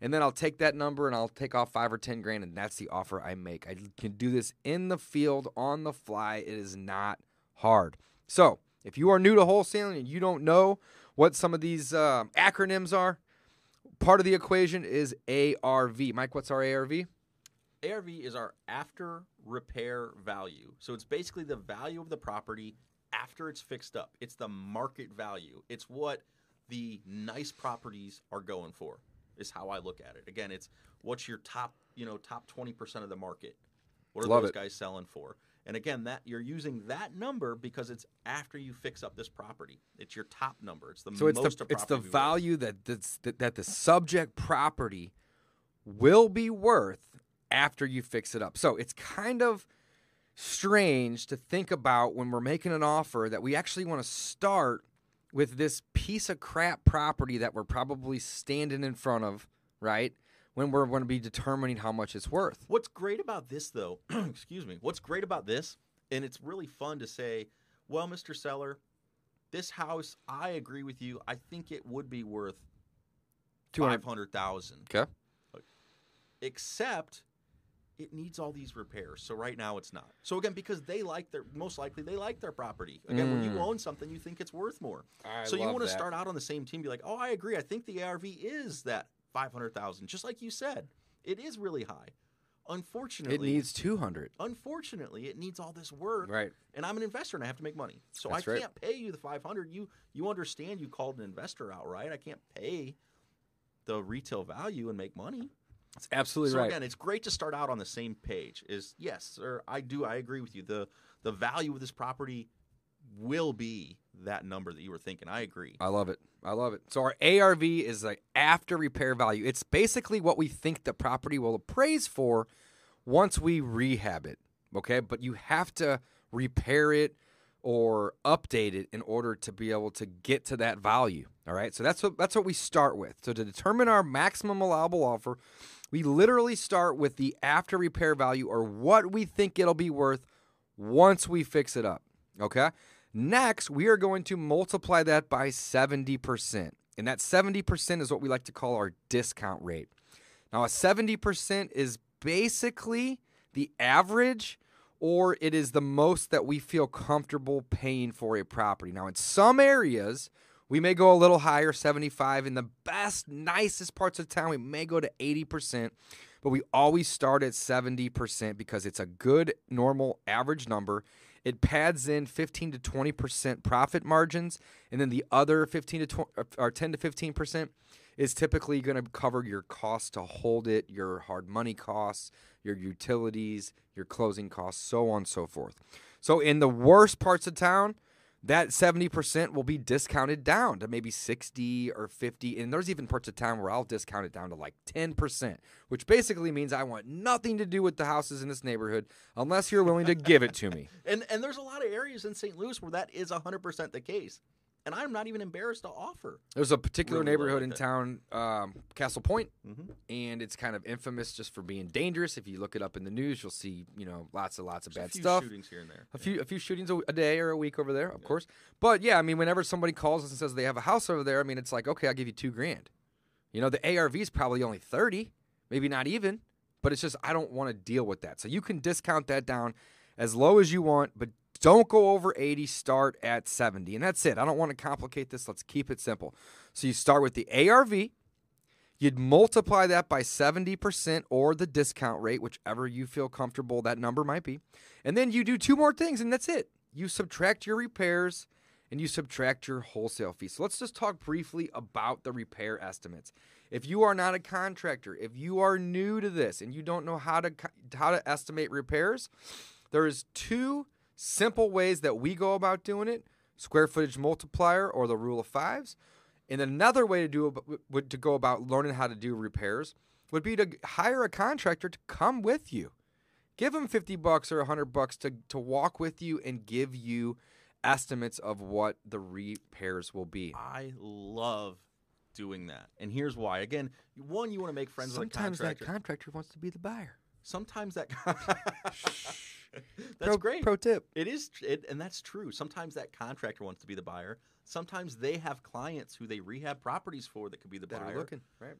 And 0.00 0.14
then 0.14 0.22
I'll 0.22 0.30
take 0.30 0.58
that 0.58 0.76
number 0.76 1.08
and 1.08 1.16
I'll 1.16 1.28
take 1.28 1.54
off 1.54 1.72
five 1.72 1.92
or 1.92 1.98
10 1.98 2.22
grand, 2.22 2.44
and 2.44 2.56
that's 2.56 2.76
the 2.76 2.88
offer 2.88 3.20
I 3.20 3.34
make. 3.34 3.66
I 3.68 3.74
can 3.98 4.12
do 4.12 4.30
this 4.30 4.54
in 4.62 4.88
the 4.88 4.98
field 4.98 5.48
on 5.56 5.82
the 5.82 5.92
fly. 5.92 6.36
It 6.36 6.48
is 6.48 6.76
not 6.76 7.18
hard. 7.54 7.96
So, 8.28 8.60
if 8.84 8.96
you 8.96 9.10
are 9.10 9.18
new 9.18 9.34
to 9.34 9.40
wholesaling 9.40 9.98
and 9.98 10.06
you 10.06 10.20
don't 10.20 10.44
know 10.44 10.78
what 11.16 11.34
some 11.34 11.52
of 11.52 11.60
these 11.60 11.92
uh, 11.92 12.24
acronyms 12.36 12.96
are, 12.96 13.18
part 13.98 14.20
of 14.20 14.24
the 14.24 14.34
equation 14.34 14.84
is 14.84 15.16
ARV. 15.28 16.14
Mike, 16.14 16.34
what's 16.34 16.52
our 16.52 16.62
ARV? 16.62 17.06
ARV 17.84 18.08
is 18.08 18.34
our 18.34 18.54
after 18.66 19.24
repair 19.44 20.10
value. 20.24 20.72
So 20.78 20.94
it's 20.94 21.04
basically 21.04 21.44
the 21.44 21.56
value 21.56 22.00
of 22.00 22.08
the 22.08 22.16
property 22.16 22.76
after 23.12 23.48
it's 23.48 23.60
fixed 23.60 23.96
up. 23.96 24.16
It's 24.20 24.34
the 24.34 24.48
market 24.48 25.12
value. 25.16 25.62
It's 25.68 25.88
what 25.88 26.22
the 26.68 27.00
nice 27.06 27.52
properties 27.52 28.22
are 28.32 28.40
going 28.40 28.72
for. 28.72 29.00
Is 29.36 29.50
how 29.50 29.68
I 29.68 29.78
look 29.78 30.00
at 30.00 30.16
it. 30.16 30.24
Again, 30.26 30.50
it's 30.50 30.68
what's 31.02 31.28
your 31.28 31.38
top, 31.38 31.72
you 31.94 32.04
know, 32.04 32.16
top 32.16 32.50
20% 32.50 32.96
of 33.04 33.08
the 33.08 33.16
market. 33.16 33.54
What 34.12 34.24
are 34.24 34.28
Love 34.28 34.42
those 34.42 34.50
it. 34.50 34.54
guys 34.54 34.74
selling 34.74 35.06
for? 35.06 35.36
And 35.64 35.76
again, 35.76 36.04
that 36.04 36.22
you're 36.24 36.40
using 36.40 36.82
that 36.86 37.14
number 37.14 37.54
because 37.54 37.90
it's 37.90 38.04
after 38.26 38.58
you 38.58 38.72
fix 38.72 39.04
up 39.04 39.14
this 39.14 39.28
property. 39.28 39.80
It's 39.96 40.16
your 40.16 40.24
top 40.24 40.56
number. 40.60 40.90
It's 40.90 41.04
the 41.04 41.12
So 41.14 41.28
it's 41.28 41.40
most 41.40 41.58
the 41.58 41.66
it's 41.68 41.84
the 41.84 41.98
property 41.98 42.00
will 42.00 42.02
be 42.02 42.08
value 42.08 42.56
that 42.56 42.84
that's, 42.84 43.18
that 43.18 43.38
that 43.38 43.54
the 43.54 43.62
subject 43.62 44.34
property 44.34 45.12
will 45.84 46.28
be 46.28 46.50
worth 46.50 46.98
after 47.50 47.86
you 47.86 48.02
fix 48.02 48.34
it 48.34 48.42
up. 48.42 48.56
So 48.58 48.76
it's 48.76 48.92
kind 48.92 49.42
of 49.42 49.66
strange 50.34 51.26
to 51.26 51.36
think 51.36 51.70
about 51.70 52.14
when 52.14 52.30
we're 52.30 52.40
making 52.40 52.72
an 52.72 52.82
offer 52.82 53.28
that 53.30 53.42
we 53.42 53.56
actually 53.56 53.84
want 53.84 54.02
to 54.02 54.08
start 54.08 54.84
with 55.32 55.56
this 55.56 55.82
piece 55.94 56.28
of 56.28 56.40
crap 56.40 56.84
property 56.84 57.38
that 57.38 57.54
we're 57.54 57.64
probably 57.64 58.18
standing 58.18 58.84
in 58.84 58.94
front 58.94 59.24
of, 59.24 59.46
right? 59.80 60.12
When 60.54 60.70
we're 60.70 60.86
going 60.86 61.02
to 61.02 61.06
be 61.06 61.18
determining 61.18 61.78
how 61.78 61.92
much 61.92 62.16
it's 62.16 62.30
worth. 62.30 62.64
What's 62.68 62.88
great 62.88 63.20
about 63.20 63.48
this, 63.48 63.70
though, 63.70 63.98
excuse 64.10 64.66
me, 64.66 64.78
what's 64.80 65.00
great 65.00 65.24
about 65.24 65.46
this, 65.46 65.76
and 66.10 66.24
it's 66.24 66.40
really 66.42 66.66
fun 66.66 66.98
to 67.00 67.06
say, 67.06 67.48
well, 67.88 68.08
Mr. 68.08 68.34
Seller, 68.34 68.78
this 69.50 69.70
house, 69.70 70.16
I 70.28 70.50
agree 70.50 70.82
with 70.82 71.00
you. 71.02 71.20
I 71.28 71.34
think 71.50 71.70
it 71.72 71.84
would 71.86 72.08
be 72.10 72.22
worth 72.24 72.56
200 73.72 73.96
five 73.98 74.04
hundred 74.04 74.32
thousand, 74.32 74.78
Okay. 74.94 75.10
except 76.40 77.22
it 77.98 78.12
needs 78.12 78.38
all 78.38 78.52
these 78.52 78.76
repairs. 78.76 79.22
So 79.22 79.34
right 79.34 79.56
now 79.58 79.76
it's 79.76 79.92
not. 79.92 80.12
So 80.22 80.38
again, 80.38 80.52
because 80.52 80.82
they 80.82 81.02
like 81.02 81.30
their 81.30 81.44
most 81.54 81.78
likely 81.78 82.02
they 82.02 82.16
like 82.16 82.40
their 82.40 82.52
property. 82.52 83.00
Again, 83.08 83.30
when 83.30 83.42
you 83.42 83.50
Mm. 83.52 83.60
own 83.60 83.78
something, 83.78 84.10
you 84.10 84.18
think 84.18 84.40
it's 84.40 84.52
worth 84.52 84.80
more. 84.80 85.04
I 85.24 85.44
so 85.44 85.56
you 85.56 85.62
want 85.66 85.80
to 85.82 85.88
start 85.88 86.14
out 86.14 86.26
on 86.28 86.34
the 86.34 86.40
same 86.40 86.64
team, 86.64 86.82
be 86.82 86.88
like, 86.88 87.00
oh, 87.04 87.16
I 87.16 87.30
agree. 87.30 87.56
I 87.56 87.60
think 87.62 87.86
the 87.86 88.02
ARV 88.02 88.24
is 88.24 88.82
that 88.84 89.08
five 89.32 89.52
hundred 89.52 89.74
thousand, 89.74 90.06
just 90.06 90.24
like 90.24 90.40
you 90.40 90.50
said. 90.50 90.88
It 91.24 91.38
is 91.40 91.58
really 91.58 91.82
high. 91.84 92.08
Unfortunately, 92.70 93.34
it 93.34 93.38
Unfortunately, 93.40 93.52
needs 93.54 93.72
200. 93.72 94.30
unfortunately, 94.38 95.26
it 95.28 95.38
needs 95.38 95.58
all 95.58 95.72
this 95.72 95.90
work. 95.90 96.30
Right. 96.30 96.52
And 96.74 96.84
I'm 96.84 96.96
an 96.98 97.02
investor 97.02 97.36
and 97.36 97.42
I 97.44 97.46
have 97.46 97.56
to 97.56 97.62
make 97.62 97.74
money. 97.76 98.02
So 98.12 98.28
That's 98.28 98.46
I 98.46 98.50
right. 98.52 98.60
can't 98.60 98.74
pay 98.74 98.92
you 98.92 99.10
the 99.10 99.16
500. 99.18 99.70
You 99.72 99.88
you 100.12 100.28
understand 100.28 100.80
you 100.80 100.88
called 100.88 101.16
an 101.18 101.24
investor 101.24 101.72
outright. 101.72 102.12
I 102.12 102.18
can't 102.18 102.40
pay 102.54 102.94
the 103.86 104.02
retail 104.02 104.44
value 104.44 104.88
and 104.90 104.98
make 104.98 105.16
money. 105.16 105.48
That's 105.94 106.08
absolutely 106.12 106.54
right. 106.54 106.58
so 106.58 106.62
right. 106.62 106.70
again, 106.70 106.82
it's 106.82 106.94
great 106.94 107.22
to 107.24 107.30
start 107.30 107.54
out 107.54 107.70
on 107.70 107.78
the 107.78 107.86
same 107.86 108.14
page. 108.14 108.64
Is 108.68 108.94
yes, 108.98 109.24
sir, 109.24 109.62
I 109.66 109.80
do 109.80 110.04
I 110.04 110.16
agree 110.16 110.40
with 110.40 110.54
you. 110.54 110.62
The 110.62 110.88
the 111.22 111.32
value 111.32 111.72
of 111.72 111.80
this 111.80 111.90
property 111.90 112.48
will 113.16 113.52
be 113.52 113.98
that 114.24 114.44
number 114.44 114.72
that 114.72 114.82
you 114.82 114.90
were 114.90 114.98
thinking. 114.98 115.28
I 115.28 115.40
agree. 115.40 115.74
I 115.80 115.88
love 115.88 116.08
it. 116.08 116.18
I 116.44 116.52
love 116.52 116.72
it. 116.74 116.82
So 116.90 117.02
our 117.02 117.14
ARV 117.20 117.62
is 117.62 118.04
like 118.04 118.22
after 118.34 118.76
repair 118.76 119.14
value. 119.14 119.44
It's 119.44 119.62
basically 119.62 120.20
what 120.20 120.38
we 120.38 120.48
think 120.48 120.84
the 120.84 120.94
property 120.94 121.38
will 121.38 121.54
appraise 121.54 122.06
for 122.06 122.46
once 123.04 123.38
we 123.38 123.60
rehab 123.60 124.26
it. 124.26 124.38
Okay, 124.76 125.00
but 125.00 125.22
you 125.22 125.32
have 125.32 125.74
to 125.76 126.00
repair 126.30 126.92
it 126.92 127.16
or 127.62 128.14
update 128.24 128.74
it 128.74 128.88
in 128.92 129.02
order 129.02 129.34
to 129.34 129.52
be 129.52 129.70
able 129.70 129.90
to 129.90 130.06
get 130.06 130.44
to 130.46 130.56
that 130.56 130.78
value. 130.78 131.26
All 131.46 131.54
right. 131.54 131.74
So 131.74 131.82
that's 131.82 132.02
what 132.02 132.16
that's 132.18 132.36
what 132.36 132.44
we 132.44 132.52
start 132.52 132.96
with. 132.96 133.16
So 133.22 133.32
to 133.32 133.44
determine 133.44 133.88
our 133.88 134.02
maximum 134.02 134.60
allowable 134.60 135.02
offer, 135.02 135.38
we 135.90 136.02
literally 136.02 136.54
start 136.54 136.96
with 136.96 137.16
the 137.16 137.36
after 137.42 137.78
repair 137.78 138.14
value 138.14 138.48
or 138.48 138.62
what 138.62 139.12
we 139.12 139.24
think 139.24 139.58
it'll 139.58 139.74
be 139.74 139.90
worth 139.90 140.26
once 140.76 141.28
we 141.28 141.42
fix 141.42 141.76
it 141.76 141.84
up. 141.84 142.02
Okay. 142.40 142.70
Next, 143.14 143.70
we 143.70 143.86
are 143.86 143.96
going 143.96 144.22
to 144.24 144.36
multiply 144.36 145.02
that 145.02 145.28
by 145.28 145.48
70%. 145.48 146.70
And 146.98 147.08
that 147.08 147.18
70% 147.18 148.00
is 148.00 148.10
what 148.10 148.20
we 148.20 148.28
like 148.28 148.44
to 148.44 148.52
call 148.52 148.74
our 148.74 148.92
discount 149.08 149.62
rate. 149.62 149.88
Now, 150.52 150.64
a 150.64 150.68
70% 150.68 151.72
is 151.72 151.98
basically 152.20 153.20
the 153.54 153.70
average 153.78 154.58
or 155.00 155.36
it 155.40 155.54
is 155.54 155.72
the 155.72 155.80
most 155.80 156.30
that 156.30 156.44
we 156.44 156.58
feel 156.58 156.86
comfortable 156.86 157.62
paying 157.70 158.10
for 158.12 158.36
a 158.36 158.44
property. 158.44 158.92
Now, 158.92 159.06
in 159.06 159.14
some 159.14 159.60
areas, 159.60 160.28
we 160.68 160.80
may 160.80 160.94
go 160.94 161.10
a 161.10 161.14
little 161.14 161.40
higher, 161.40 161.72
75. 161.72 162.46
In 162.46 162.54
the 162.54 162.68
best, 162.84 163.28
nicest 163.28 163.94
parts 163.94 164.18
of 164.18 164.28
town, 164.28 164.50
we 164.50 164.58
may 164.58 164.84
go 164.84 165.00
to 165.00 165.10
80%, 165.18 165.90
but 166.42 166.50
we 166.50 166.62
always 166.72 167.08
start 167.08 167.42
at 167.42 167.52
70% 167.52 168.56
because 168.56 168.84
it's 168.84 169.00
a 169.00 169.06
good, 169.06 169.54
normal, 169.70 170.18
average 170.26 170.68
number. 170.68 171.04
It 171.44 171.60
pads 171.60 172.08
in 172.08 172.26
15 172.26 172.72
to 172.72 172.78
20% 172.78 173.62
profit 173.62 174.04
margins, 174.04 174.58
and 174.92 175.00
then 175.00 175.08
the 175.08 175.24
other 175.30 175.64
15 175.64 176.00
to 176.00 176.06
20, 176.06 176.30
uh, 176.36 176.44
or 176.58 176.70
10 176.70 176.92
to 176.92 176.98
15% 176.98 177.68
is 178.18 178.34
typically 178.34 178.80
going 178.80 179.02
to 179.02 179.10
cover 179.10 179.44
your 179.44 179.62
costs 179.62 180.10
to 180.10 180.22
hold 180.22 180.66
it, 180.66 180.90
your 180.90 181.20
hard 181.20 181.48
money 181.48 181.72
costs, 181.72 182.30
your 182.62 182.76
utilities, 182.76 183.72
your 183.94 184.04
closing 184.04 184.50
costs, 184.50 184.82
so 184.82 185.08
on 185.08 185.18
and 185.18 185.28
so 185.28 185.46
forth. 185.46 185.76
So 186.20 186.40
in 186.40 186.58
the 186.58 186.68
worst 186.68 187.20
parts 187.20 187.46
of 187.46 187.54
town, 187.54 187.94
that 188.42 188.68
70% 188.68 189.52
will 189.52 189.62
be 189.64 189.78
discounted 189.78 190.44
down 190.44 190.78
to 190.78 190.88
maybe 190.88 191.10
60 191.10 191.90
or 191.92 192.06
50 192.06 192.60
and 192.60 192.72
there's 192.72 192.88
even 192.88 193.06
parts 193.06 193.28
of 193.28 193.34
town 193.34 193.60
where 193.60 193.70
I'll 193.70 193.84
discount 193.84 194.26
it 194.26 194.32
down 194.32 194.50
to 194.50 194.54
like 194.54 194.74
10%, 194.86 195.56
which 195.88 196.06
basically 196.06 196.52
means 196.52 196.72
I 196.72 196.84
want 196.84 197.06
nothing 197.06 197.58
to 197.58 197.66
do 197.66 197.82
with 197.82 197.96
the 197.96 198.04
houses 198.04 198.42
in 198.42 198.48
this 198.48 198.62
neighborhood 198.62 199.06
unless 199.36 199.72
you're 199.72 199.84
willing 199.84 200.06
to 200.06 200.14
give 200.14 200.42
it 200.42 200.54
to 200.54 200.70
me. 200.70 200.88
And 201.08 201.24
and 201.30 201.42
there's 201.42 201.56
a 201.56 201.62
lot 201.62 201.84
of 201.84 201.90
areas 201.90 202.26
in 202.26 202.34
St. 202.34 202.58
Louis 202.58 202.82
where 202.82 202.90
that 202.90 203.12
is 203.14 203.30
100% 203.30 203.92
the 203.92 204.00
case. 204.00 204.40
And 204.88 204.94
I'm 204.94 205.12
not 205.12 205.26
even 205.26 205.42
embarrassed 205.42 205.82
to 205.82 205.88
offer. 205.90 206.40
There's 206.54 206.72
a 206.72 206.78
particular 206.78 207.20
Really 207.20 207.30
neighborhood 207.32 207.62
in 207.62 207.72
town, 207.72 208.20
um, 208.32 208.72
Castle 208.94 209.20
Point, 209.20 209.50
Mhm. 209.68 209.90
and 210.08 210.40
it's 210.40 210.56
kind 210.56 210.74
of 210.74 210.82
infamous 210.86 211.34
just 211.34 211.52
for 211.54 211.60
being 211.60 211.88
dangerous. 211.88 212.38
If 212.38 212.48
you 212.48 212.58
look 212.58 212.74
it 212.74 212.80
up 212.80 212.96
in 212.96 213.04
the 213.04 213.10
news, 213.10 213.42
you'll 213.42 213.50
see 213.50 213.84
you 213.98 214.06
know 214.06 214.28
lots 214.32 214.56
and 214.58 214.66
lots 214.66 214.86
of 214.86 214.94
There's 214.94 215.02
bad 215.04 215.10
a 215.10 215.12
few 215.12 215.20
stuff. 215.20 215.44
shootings 215.44 215.68
here 215.68 215.80
and 215.82 215.90
there. 215.90 216.06
A 216.14 216.18
few 216.18 216.40
a 216.40 216.44
few 216.44 216.58
shootings 216.58 216.88
a, 216.90 217.00
a 217.06 217.12
day 217.12 217.38
or 217.38 217.50
a 217.50 217.56
week 217.56 217.78
over 217.78 217.92
there, 217.92 218.08
of 218.08 218.24
course. 218.24 218.46
But 218.80 219.02
yeah, 219.02 219.18
I 219.18 219.22
mean, 219.22 219.36
whenever 219.36 219.62
somebody 219.62 219.92
calls 219.92 220.24
us 220.24 220.30
and 220.30 220.38
says 220.38 220.54
they 220.54 220.62
have 220.62 220.78
a 220.78 220.82
house 220.82 221.10
over 221.10 221.22
there, 221.22 221.38
I 221.38 221.42
mean, 221.42 221.58
it's 221.58 221.70
like 221.70 221.86
okay, 221.86 222.08
I'll 222.08 222.14
give 222.14 222.26
you 222.26 222.32
two 222.32 222.50
grand. 222.50 222.88
You 223.52 223.60
know, 223.60 223.68
the 223.68 223.80
ARV 223.86 224.16
is 224.16 224.30
probably 224.30 224.62
only 224.62 224.78
thirty, 224.78 225.32
maybe 225.68 225.90
not 225.90 226.06
even. 226.06 226.40
But 226.80 226.92
it's 226.92 227.02
just 227.02 227.16
I 227.22 227.34
don't 227.34 227.50
want 227.50 227.68
to 227.68 227.74
deal 227.74 228.04
with 228.04 228.22
that. 228.22 228.40
So 228.40 228.48
you 228.48 228.62
can 228.62 228.78
discount 228.78 229.26
that 229.26 229.44
down 229.44 229.74
as 230.16 230.34
low 230.34 230.58
as 230.60 230.72
you 230.72 230.80
want, 230.80 231.12
but 231.14 231.28
don't 231.60 231.88
go 231.88 232.10
over 232.10 232.34
80, 232.36 232.66
start 232.66 233.16
at 233.22 233.48
70. 233.48 233.94
And 233.94 234.04
that's 234.04 234.24
it. 234.26 234.38
I 234.38 234.44
don't 234.44 234.58
want 234.58 234.70
to 234.70 234.76
complicate 234.76 235.30
this. 235.30 235.48
Let's 235.48 235.62
keep 235.62 235.90
it 235.90 236.00
simple. 236.00 236.34
So 236.72 236.86
you 236.86 236.92
start 236.92 237.22
with 237.22 237.34
the 237.34 237.48
ARV, 237.52 238.10
you'd 238.98 239.18
multiply 239.18 239.86
that 239.86 240.08
by 240.08 240.22
70% 240.22 241.24
or 241.30 241.54
the 241.54 241.66
discount 241.66 242.22
rate, 242.22 242.42
whichever 242.42 242.86
you 242.86 243.06
feel 243.06 243.28
comfortable 243.28 243.82
that 243.82 243.98
number 243.98 244.24
might 244.24 244.44
be. 244.44 244.60
And 245.04 245.16
then 245.16 245.32
you 245.32 245.44
do 245.44 245.58
two 245.58 245.76
more 245.76 245.92
things, 245.92 246.20
and 246.20 246.32
that's 246.32 246.48
it. 246.48 246.70
You 246.92 247.08
subtract 247.08 247.66
your 247.66 247.76
repairs 247.76 248.46
and 248.90 249.00
you 249.00 249.08
subtract 249.08 249.68
your 249.68 249.80
wholesale 249.80 250.32
fee. 250.32 250.48
So 250.48 250.62
let's 250.62 250.78
just 250.78 250.96
talk 250.96 251.20
briefly 251.20 251.70
about 251.74 252.24
the 252.24 252.32
repair 252.32 252.82
estimates. 252.82 253.32
If 253.70 253.86
you 253.86 254.02
are 254.02 254.14
not 254.14 254.34
a 254.34 254.38
contractor, 254.38 255.14
if 255.14 255.36
you 255.36 255.58
are 255.58 255.78
new 255.78 256.20
to 256.20 256.30
this 256.30 256.62
and 256.62 256.74
you 256.74 256.82
don't 256.82 257.04
know 257.04 257.18
how 257.18 257.40
to 257.40 257.52
how 257.94 258.10
to 258.10 258.26
estimate 258.26 258.70
repairs, 258.70 259.28
there's 259.90 260.24
two 260.34 260.86
simple 261.20 261.68
ways 261.70 262.00
that 262.02 262.16
we 262.18 262.34
go 262.34 262.54
about 262.54 262.84
doing 262.84 263.08
it: 263.08 263.26
square 263.56 263.88
footage 263.88 264.16
multiplier 264.16 264.88
or 264.88 265.06
the 265.06 265.16
rule 265.16 265.40
of 265.40 265.46
fives. 265.46 265.96
And 266.48 266.62
another 266.62 267.04
way 267.04 267.20
to 267.20 267.28
do 267.28 267.54
would 267.90 268.08
to 268.10 268.16
go 268.16 268.32
about 268.34 268.62
learning 268.62 268.94
how 268.94 269.06
to 269.06 269.14
do 269.14 269.34
repairs 269.34 269.94
would 270.30 270.42
be 270.42 270.56
to 270.56 270.70
hire 270.84 271.22
a 271.24 271.28
contractor 271.28 271.88
to 271.90 271.98
come 272.06 272.40
with 272.40 272.72
you. 272.72 272.92
Give 273.58 273.72
them 273.72 273.88
50 273.88 274.16
bucks 274.16 274.50
or 274.52 274.58
100 274.58 274.86
bucks 274.86 275.16
to 275.18 275.32
to 275.48 275.58
walk 275.58 275.98
with 276.00 276.22
you 276.22 276.40
and 276.44 276.64
give 276.64 276.94
you 276.94 277.36
estimates 277.84 278.38
of 278.38 278.60
what 278.60 278.96
the 279.04 279.18
repairs 279.18 280.14
will 280.14 280.24
be. 280.26 280.54
I 280.56 280.92
love 280.98 281.78
doing 282.34 282.66
that, 282.68 282.88
and 282.98 283.12
here's 283.12 283.36
why. 283.36 283.58
Again, 283.58 283.90
one, 284.14 284.52
you 284.52 284.60
want 284.60 284.70
to 284.70 284.74
make 284.74 284.90
friends 284.90 285.12
Sometimes 285.12 285.58
with 285.58 285.60
a 285.60 285.62
that 285.64 285.78
contractor. 285.78 285.84
contractor 285.84 286.30
wants 286.32 286.50
to 286.50 286.58
be 286.58 286.70
the 286.70 286.78
buyer. 286.78 287.18
Sometimes 287.42 287.94
that. 287.94 288.08
that's 290.18 290.28
pro, 290.28 290.36
great. 290.36 290.62
Pro 290.62 290.76
tip. 290.76 291.06
It 291.14 291.28
is, 291.28 291.50
it, 291.62 291.84
and 291.88 292.00
that's 292.00 292.20
true. 292.20 292.50
Sometimes 292.50 292.94
that 292.94 293.12
contractor 293.12 293.64
wants 293.64 293.80
to 293.80 293.86
be 293.86 293.94
the 293.94 294.02
buyer. 294.02 294.38
Sometimes 294.64 295.16
they 295.16 295.38
have 295.38 295.62
clients 295.62 296.14
who 296.14 296.26
they 296.26 296.40
rehab 296.40 296.80
properties 296.82 297.26
for 297.26 297.48
that 297.50 297.60
could 297.60 297.70
be 297.70 297.78
the 297.78 297.86
That 297.86 298.04
buyer. 298.04 298.18
looking 298.18 298.40
right. 298.60 298.74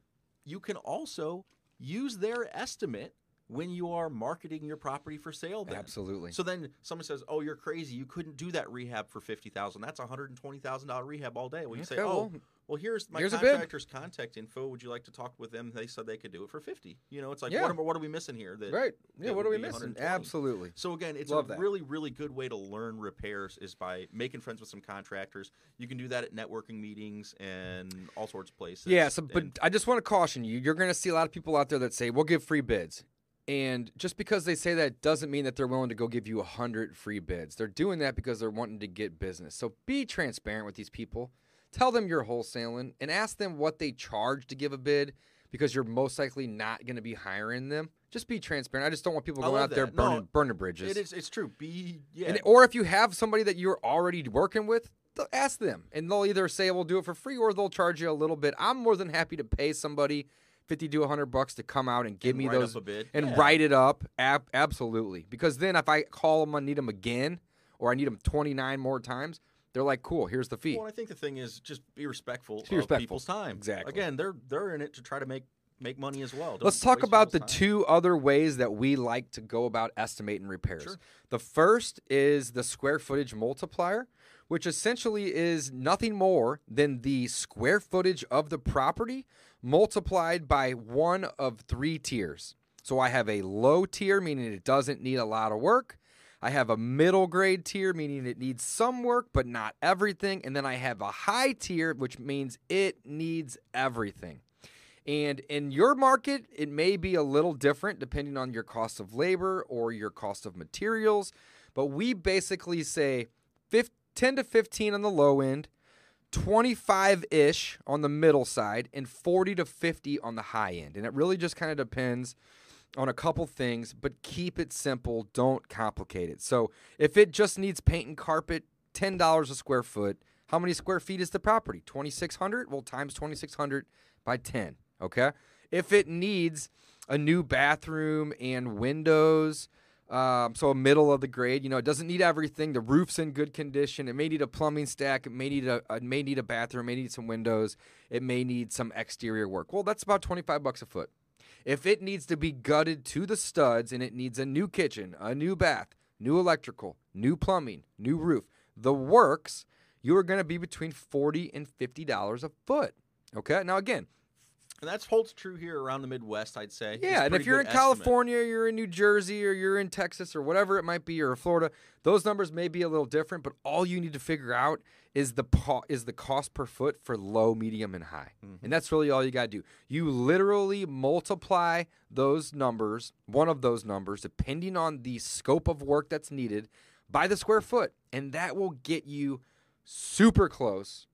You 0.44 0.60
can 0.60 0.76
also 0.76 1.44
use 1.78 2.18
their 2.18 2.54
estimate 2.56 3.14
when 3.48 3.70
you 3.70 3.90
are 3.92 4.10
marketing 4.10 4.64
your 4.64 4.76
property 4.76 5.16
for 5.16 5.32
sale. 5.32 5.64
Then. 5.64 5.76
Absolutely. 5.76 6.32
So 6.32 6.42
then 6.42 6.70
someone 6.82 7.04
says, 7.04 7.24
"Oh, 7.28 7.40
you're 7.40 7.56
crazy. 7.56 7.96
You 7.96 8.04
couldn't 8.04 8.36
do 8.36 8.52
that 8.52 8.70
rehab 8.70 9.08
for 9.08 9.20
fifty 9.20 9.50
thousand. 9.50 9.80
That's 9.82 10.00
a 10.00 10.06
hundred 10.06 10.30
and 10.30 10.38
twenty 10.38 10.58
thousand 10.58 10.88
dollar 10.88 11.04
rehab 11.04 11.36
all 11.36 11.48
day." 11.48 11.66
Well, 11.66 11.78
you 11.78 11.84
say, 11.84 11.98
"Oh, 11.98 12.06
well, 12.06 12.32
well, 12.68 12.76
here's 12.76 13.10
my 13.10 13.18
here's 13.18 13.32
contractor's 13.32 13.84
contact 13.84 14.36
info. 14.36 14.68
Would 14.68 14.82
you 14.82 14.90
like 14.90 15.02
to 15.04 15.10
talk 15.10 15.34
with 15.38 15.50
them?" 15.50 15.72
They 15.74 15.86
said 15.86 16.06
they 16.06 16.16
could 16.18 16.30
do 16.32 16.44
it 16.44 16.50
for 16.50 16.60
fifty. 16.60 16.98
You 17.10 17.20
know, 17.22 17.32
it's 17.32 17.42
like, 17.42 17.50
Yeah. 17.50 17.62
what, 17.62 17.70
am- 17.70 17.76
what 17.78 17.96
are 17.96 18.00
we 18.00 18.08
missing 18.08 18.36
here? 18.36 18.56
That, 18.56 18.72
right. 18.72 18.92
Yeah. 19.18 19.28
that 19.28 19.34
What 19.34 19.46
are 19.46 19.50
we 19.50 19.56
missing? 19.58 19.94
120. 19.94 20.06
Absolutely. 20.14 20.72
So 20.74 20.92
again, 20.92 21.16
it's 21.16 21.30
Love 21.30 21.46
a 21.46 21.48
that. 21.48 21.58
really, 21.58 21.80
really 21.82 22.10
good 22.10 22.30
way 22.30 22.48
to 22.48 22.56
learn 22.56 22.98
repairs 22.98 23.58
is 23.60 23.74
by 23.74 24.06
making 24.12 24.40
friends 24.42 24.60
with 24.60 24.68
some 24.68 24.80
contractors. 24.80 25.50
You 25.78 25.88
can 25.88 25.96
do 25.98 26.06
that 26.08 26.24
at 26.24 26.34
networking 26.34 26.78
meetings 26.80 27.34
and 27.40 27.92
all 28.16 28.26
sorts 28.26 28.50
of 28.50 28.56
places. 28.56 28.86
Yeah, 28.86 29.08
so 29.08 29.22
but 29.22 29.42
And- 29.42 29.58
I 29.62 29.68
just 29.70 29.86
want 29.86 29.98
to 29.98 30.02
caution 30.02 30.44
you. 30.44 30.58
You're 30.58 30.74
going 30.74 30.90
to 30.90 30.94
see 30.94 31.08
a 31.08 31.14
lot 31.14 31.26
of 31.26 31.32
people 31.32 31.56
out 31.56 31.68
there 31.70 31.78
that 31.80 31.94
say, 31.94 32.10
"We'll 32.10 32.24
give 32.24 32.44
free 32.44 32.60
bids." 32.60 33.02
And 33.46 33.90
just 33.96 34.18
because 34.18 34.44
they 34.44 34.54
say 34.54 34.74
that 34.74 35.00
doesn't 35.00 35.30
mean 35.30 35.44
that 35.46 35.56
they're 35.56 35.66
willing 35.66 35.88
to 35.88 35.94
go 35.94 36.06
give 36.06 36.28
you 36.28 36.38
a 36.38 36.42
100 36.42 36.94
free 36.94 37.18
bids. 37.18 37.56
They're 37.56 37.66
doing 37.66 37.98
that 38.00 38.14
because 38.14 38.40
they're 38.40 38.50
wanting 38.50 38.78
to 38.80 38.86
get 38.86 39.18
business. 39.18 39.54
So 39.54 39.72
be 39.86 40.04
transparent 40.04 40.66
with 40.66 40.74
these 40.74 40.90
people. 40.90 41.30
Tell 41.72 41.92
them 41.92 42.06
you're 42.08 42.24
wholesaling 42.24 42.94
and 43.00 43.10
ask 43.10 43.36
them 43.38 43.58
what 43.58 43.78
they 43.78 43.92
charge 43.92 44.46
to 44.48 44.54
give 44.54 44.72
a 44.72 44.78
bid 44.78 45.12
because 45.50 45.74
you're 45.74 45.84
most 45.84 46.18
likely 46.18 46.46
not 46.46 46.84
going 46.86 46.96
to 46.96 47.02
be 47.02 47.14
hiring 47.14 47.68
them. 47.68 47.90
Just 48.10 48.26
be 48.26 48.40
transparent. 48.40 48.86
I 48.86 48.90
just 48.90 49.04
don't 49.04 49.12
want 49.14 49.26
people 49.26 49.42
going 49.42 49.62
out 49.62 49.70
there 49.70 49.86
that. 49.86 49.94
No, 49.94 50.02
burning, 50.10 50.28
burning 50.32 50.56
bridges. 50.56 50.90
it 50.90 50.96
is. 51.00 51.12
It's 51.12 51.28
true. 51.28 51.48
Be 51.58 52.00
yeah. 52.14 52.28
And, 52.28 52.40
or 52.44 52.64
if 52.64 52.74
you 52.74 52.84
have 52.84 53.14
somebody 53.14 53.42
that 53.42 53.56
you're 53.56 53.78
already 53.84 54.26
working 54.28 54.66
with, 54.66 54.90
ask 55.32 55.58
them, 55.58 55.84
and 55.92 56.08
they'll 56.10 56.24
either 56.24 56.46
say 56.48 56.70
we'll 56.70 56.84
do 56.84 56.98
it 56.98 57.04
for 57.04 57.12
free 57.14 57.36
or 57.36 57.52
they'll 57.52 57.68
charge 57.68 58.00
you 58.00 58.08
a 58.08 58.12
little 58.12 58.36
bit. 58.36 58.54
I'm 58.58 58.76
more 58.78 58.94
than 58.96 59.08
happy 59.10 59.36
to 59.36 59.44
pay 59.44 59.72
somebody 59.72 60.28
fifty 60.66 60.88
to 60.88 61.06
hundred 61.08 61.26
bucks 61.26 61.54
to 61.56 61.62
come 61.62 61.88
out 61.88 62.06
and 62.06 62.18
give 62.20 62.30
And 62.30 62.38
me 62.38 62.48
those 62.48 62.76
up 62.76 62.82
a 62.82 62.84
bid. 62.84 63.08
and 63.12 63.26
Yeah. 63.26 63.34
write 63.36 63.60
it 63.60 63.72
up. 63.72 64.04
Ab- 64.18 64.48
absolutely, 64.54 65.26
because 65.28 65.58
then 65.58 65.76
if 65.76 65.88
I 65.88 66.02
call 66.02 66.46
them, 66.46 66.54
and 66.54 66.64
need 66.66 66.76
them 66.78 66.88
again, 66.88 67.40
or 67.78 67.90
I 67.90 67.94
need 67.94 68.06
them 68.06 68.18
29 68.22 68.78
more 68.80 69.00
times. 69.00 69.40
They're 69.72 69.82
like, 69.82 70.02
cool. 70.02 70.26
Here's 70.26 70.48
the 70.48 70.56
fee. 70.56 70.76
Well, 70.76 70.86
I 70.86 70.90
think 70.90 71.08
the 71.08 71.14
thing 71.14 71.36
is 71.36 71.60
just 71.60 71.82
be 71.94 72.06
respectful 72.06 72.56
be 72.56 72.62
of 72.62 72.70
respectful. 72.70 72.98
people's 72.98 73.24
time. 73.24 73.56
Exactly. 73.56 73.92
Again, 73.92 74.16
they're 74.16 74.34
they're 74.48 74.74
in 74.74 74.80
it 74.80 74.94
to 74.94 75.02
try 75.02 75.18
to 75.18 75.26
make 75.26 75.44
make 75.80 75.98
money 75.98 76.22
as 76.22 76.34
well. 76.34 76.52
Don't 76.52 76.64
Let's 76.64 76.80
talk 76.80 77.02
about 77.02 77.30
the 77.30 77.38
time. 77.38 77.48
two 77.48 77.86
other 77.86 78.16
ways 78.16 78.56
that 78.56 78.72
we 78.72 78.96
like 78.96 79.30
to 79.32 79.40
go 79.40 79.64
about 79.64 79.92
estimating 79.96 80.46
repairs. 80.46 80.84
Sure. 80.84 80.98
The 81.30 81.38
first 81.38 82.00
is 82.10 82.52
the 82.52 82.64
square 82.64 82.98
footage 82.98 83.34
multiplier, 83.34 84.08
which 84.48 84.66
essentially 84.66 85.34
is 85.34 85.70
nothing 85.70 86.14
more 86.14 86.60
than 86.66 87.02
the 87.02 87.28
square 87.28 87.80
footage 87.80 88.24
of 88.30 88.50
the 88.50 88.58
property 88.58 89.26
multiplied 89.62 90.48
by 90.48 90.72
one 90.72 91.26
of 91.38 91.60
three 91.60 91.98
tiers. 91.98 92.54
So 92.82 92.98
I 92.98 93.08
have 93.10 93.28
a 93.28 93.42
low 93.42 93.84
tier, 93.84 94.20
meaning 94.20 94.52
it 94.52 94.64
doesn't 94.64 95.02
need 95.02 95.16
a 95.16 95.24
lot 95.24 95.52
of 95.52 95.60
work. 95.60 95.97
I 96.40 96.50
have 96.50 96.70
a 96.70 96.76
middle 96.76 97.26
grade 97.26 97.64
tier, 97.64 97.92
meaning 97.92 98.26
it 98.26 98.38
needs 98.38 98.62
some 98.62 99.02
work, 99.02 99.28
but 99.32 99.46
not 99.46 99.74
everything. 99.82 100.40
And 100.44 100.54
then 100.54 100.64
I 100.64 100.74
have 100.74 101.00
a 101.00 101.10
high 101.10 101.52
tier, 101.52 101.94
which 101.94 102.18
means 102.18 102.58
it 102.68 102.98
needs 103.04 103.58
everything. 103.74 104.40
And 105.06 105.40
in 105.48 105.70
your 105.70 105.94
market, 105.94 106.44
it 106.54 106.68
may 106.68 106.96
be 106.96 107.14
a 107.14 107.22
little 107.22 107.54
different 107.54 107.98
depending 107.98 108.36
on 108.36 108.52
your 108.52 108.62
cost 108.62 109.00
of 109.00 109.14
labor 109.14 109.64
or 109.68 109.90
your 109.90 110.10
cost 110.10 110.46
of 110.46 110.54
materials. 110.54 111.32
But 111.74 111.86
we 111.86 112.12
basically 112.12 112.82
say 112.82 113.28
10 114.14 114.36
to 114.36 114.44
15 114.44 114.94
on 114.94 115.02
the 115.02 115.10
low 115.10 115.40
end, 115.40 115.68
25 116.32 117.24
ish 117.30 117.78
on 117.86 118.02
the 118.02 118.08
middle 118.08 118.44
side, 118.44 118.88
and 118.92 119.08
40 119.08 119.54
to 119.54 119.64
50 119.64 120.20
on 120.20 120.34
the 120.34 120.42
high 120.42 120.72
end. 120.72 120.96
And 120.96 121.06
it 121.06 121.14
really 121.14 121.36
just 121.36 121.56
kind 121.56 121.70
of 121.70 121.76
depends 121.76 122.34
on 122.96 123.08
a 123.08 123.12
couple 123.12 123.46
things, 123.46 123.94
but 123.94 124.22
keep 124.22 124.58
it 124.58 124.72
simple. 124.72 125.28
Don't 125.32 125.68
complicate 125.68 126.30
it. 126.30 126.40
So 126.40 126.70
if 126.98 127.16
it 127.16 127.30
just 127.30 127.58
needs 127.58 127.80
paint 127.80 128.08
and 128.08 128.16
carpet, 128.16 128.64
$10 128.94 129.50
a 129.50 129.54
square 129.54 129.82
foot. 129.82 130.18
How 130.46 130.58
many 130.58 130.72
square 130.72 131.00
feet 131.00 131.20
is 131.20 131.30
the 131.30 131.38
property? 131.38 131.82
2,600? 131.84 132.70
Well, 132.70 132.80
times 132.80 133.14
2,600 133.14 133.86
by 134.24 134.38
10. 134.38 134.76
Okay. 135.00 135.32
If 135.70 135.92
it 135.92 136.08
needs 136.08 136.70
a 137.08 137.18
new 137.18 137.42
bathroom 137.42 138.32
and 138.40 138.78
windows, 138.78 139.68
um, 140.10 140.54
so 140.54 140.70
a 140.70 140.74
middle 140.74 141.12
of 141.12 141.20
the 141.20 141.28
grade, 141.28 141.64
you 141.64 141.68
know, 141.68 141.76
it 141.76 141.84
doesn't 141.84 142.06
need 142.06 142.22
everything. 142.22 142.72
The 142.72 142.80
roof's 142.80 143.18
in 143.18 143.32
good 143.32 143.52
condition. 143.52 144.08
It 144.08 144.14
may 144.14 144.28
need 144.28 144.40
a 144.40 144.46
plumbing 144.46 144.86
stack. 144.86 145.26
It 145.26 145.32
may 145.32 145.50
need 145.50 145.68
a, 145.68 145.82
it 145.90 146.02
may 146.02 146.22
need 146.22 146.38
a 146.38 146.42
bathroom. 146.42 146.86
It 146.86 146.92
may 146.92 146.94
need 146.96 147.12
some 147.12 147.26
windows. 147.26 147.76
It 148.08 148.22
may 148.22 148.42
need 148.42 148.72
some 148.72 148.90
exterior 148.96 149.46
work. 149.46 149.72
Well, 149.72 149.82
that's 149.82 150.02
about 150.02 150.22
25 150.22 150.62
bucks 150.62 150.80
a 150.80 150.86
foot. 150.86 151.10
If 151.64 151.86
it 151.86 152.02
needs 152.02 152.26
to 152.26 152.36
be 152.36 152.52
gutted 152.52 153.04
to 153.06 153.26
the 153.26 153.36
studs 153.36 153.92
and 153.92 154.02
it 154.02 154.14
needs 154.14 154.38
a 154.38 154.46
new 154.46 154.68
kitchen, 154.68 155.14
a 155.18 155.34
new 155.34 155.56
bath, 155.56 155.88
new 156.18 156.38
electrical, 156.38 156.96
new 157.14 157.36
plumbing, 157.36 157.84
new 157.98 158.16
roof, 158.16 158.44
the 158.76 158.94
works, 158.94 159.64
you 160.02 160.16
are 160.16 160.22
going 160.22 160.38
to 160.38 160.44
be 160.44 160.58
between 160.58 160.92
40 160.92 161.50
and 161.52 161.66
$50 161.66 162.44
a 162.44 162.50
foot. 162.66 162.94
Okay? 163.36 163.62
Now 163.64 163.76
again, 163.76 164.06
And 164.80 164.88
that 164.88 165.04
holds 165.04 165.32
true 165.32 165.56
here 165.56 165.80
around 165.80 166.02
the 166.02 166.08
Midwest, 166.08 166.56
I'd 166.56 166.70
say. 166.70 167.00
Yeah, 167.02 167.24
and 167.24 167.34
if 167.34 167.44
you're 167.44 167.60
in 167.60 167.66
estimate. 167.66 167.80
California, 167.82 168.42
you're 168.44 168.68
in 168.68 168.76
New 168.76 168.86
Jersey, 168.86 169.44
or 169.44 169.50
you're 169.52 169.78
in 169.78 169.88
Texas, 169.90 170.36
or 170.36 170.42
whatever 170.42 170.78
it 170.78 170.84
might 170.84 171.04
be, 171.04 171.20
or 171.20 171.34
Florida, 171.34 171.72
those 172.04 172.24
numbers 172.24 172.52
may 172.52 172.68
be 172.68 172.82
a 172.82 172.88
little 172.88 173.04
different. 173.06 173.42
But 173.42 173.54
all 173.64 173.84
you 173.84 174.00
need 174.00 174.12
to 174.12 174.20
figure 174.20 174.52
out 174.54 174.80
is 175.16 175.32
the 175.32 175.42
po- 175.42 175.82
is 175.88 176.04
the 176.04 176.12
cost 176.12 176.54
per 176.54 176.64
foot 176.64 176.96
for 177.02 177.16
low, 177.16 177.56
medium, 177.56 177.92
and 177.92 178.04
high, 178.04 178.32
Mm-hmm. 178.44 178.62
and 178.64 178.72
that's 178.72 178.92
really 178.92 179.10
all 179.10 179.24
you 179.24 179.32
got 179.32 179.42
to 179.42 179.48
do. 179.48 179.62
You 179.88 180.10
literally 180.10 180.86
multiply 180.86 181.84
those 182.08 182.54
numbers, 182.54 183.12
one 183.26 183.48
of 183.48 183.62
those 183.62 183.84
numbers, 183.84 184.20
depending 184.20 184.76
on 184.76 185.02
the 185.02 185.18
scope 185.18 185.66
of 185.66 185.82
work 185.82 186.08
that's 186.08 186.30
needed, 186.30 186.68
by 187.10 187.26
the 187.26 187.36
square 187.36 187.60
foot, 187.62 187.92
and 188.12 188.30
that 188.32 188.54
will 188.56 188.70
get 188.70 189.06
you 189.06 189.40
super 189.84 190.48
close 190.48 191.06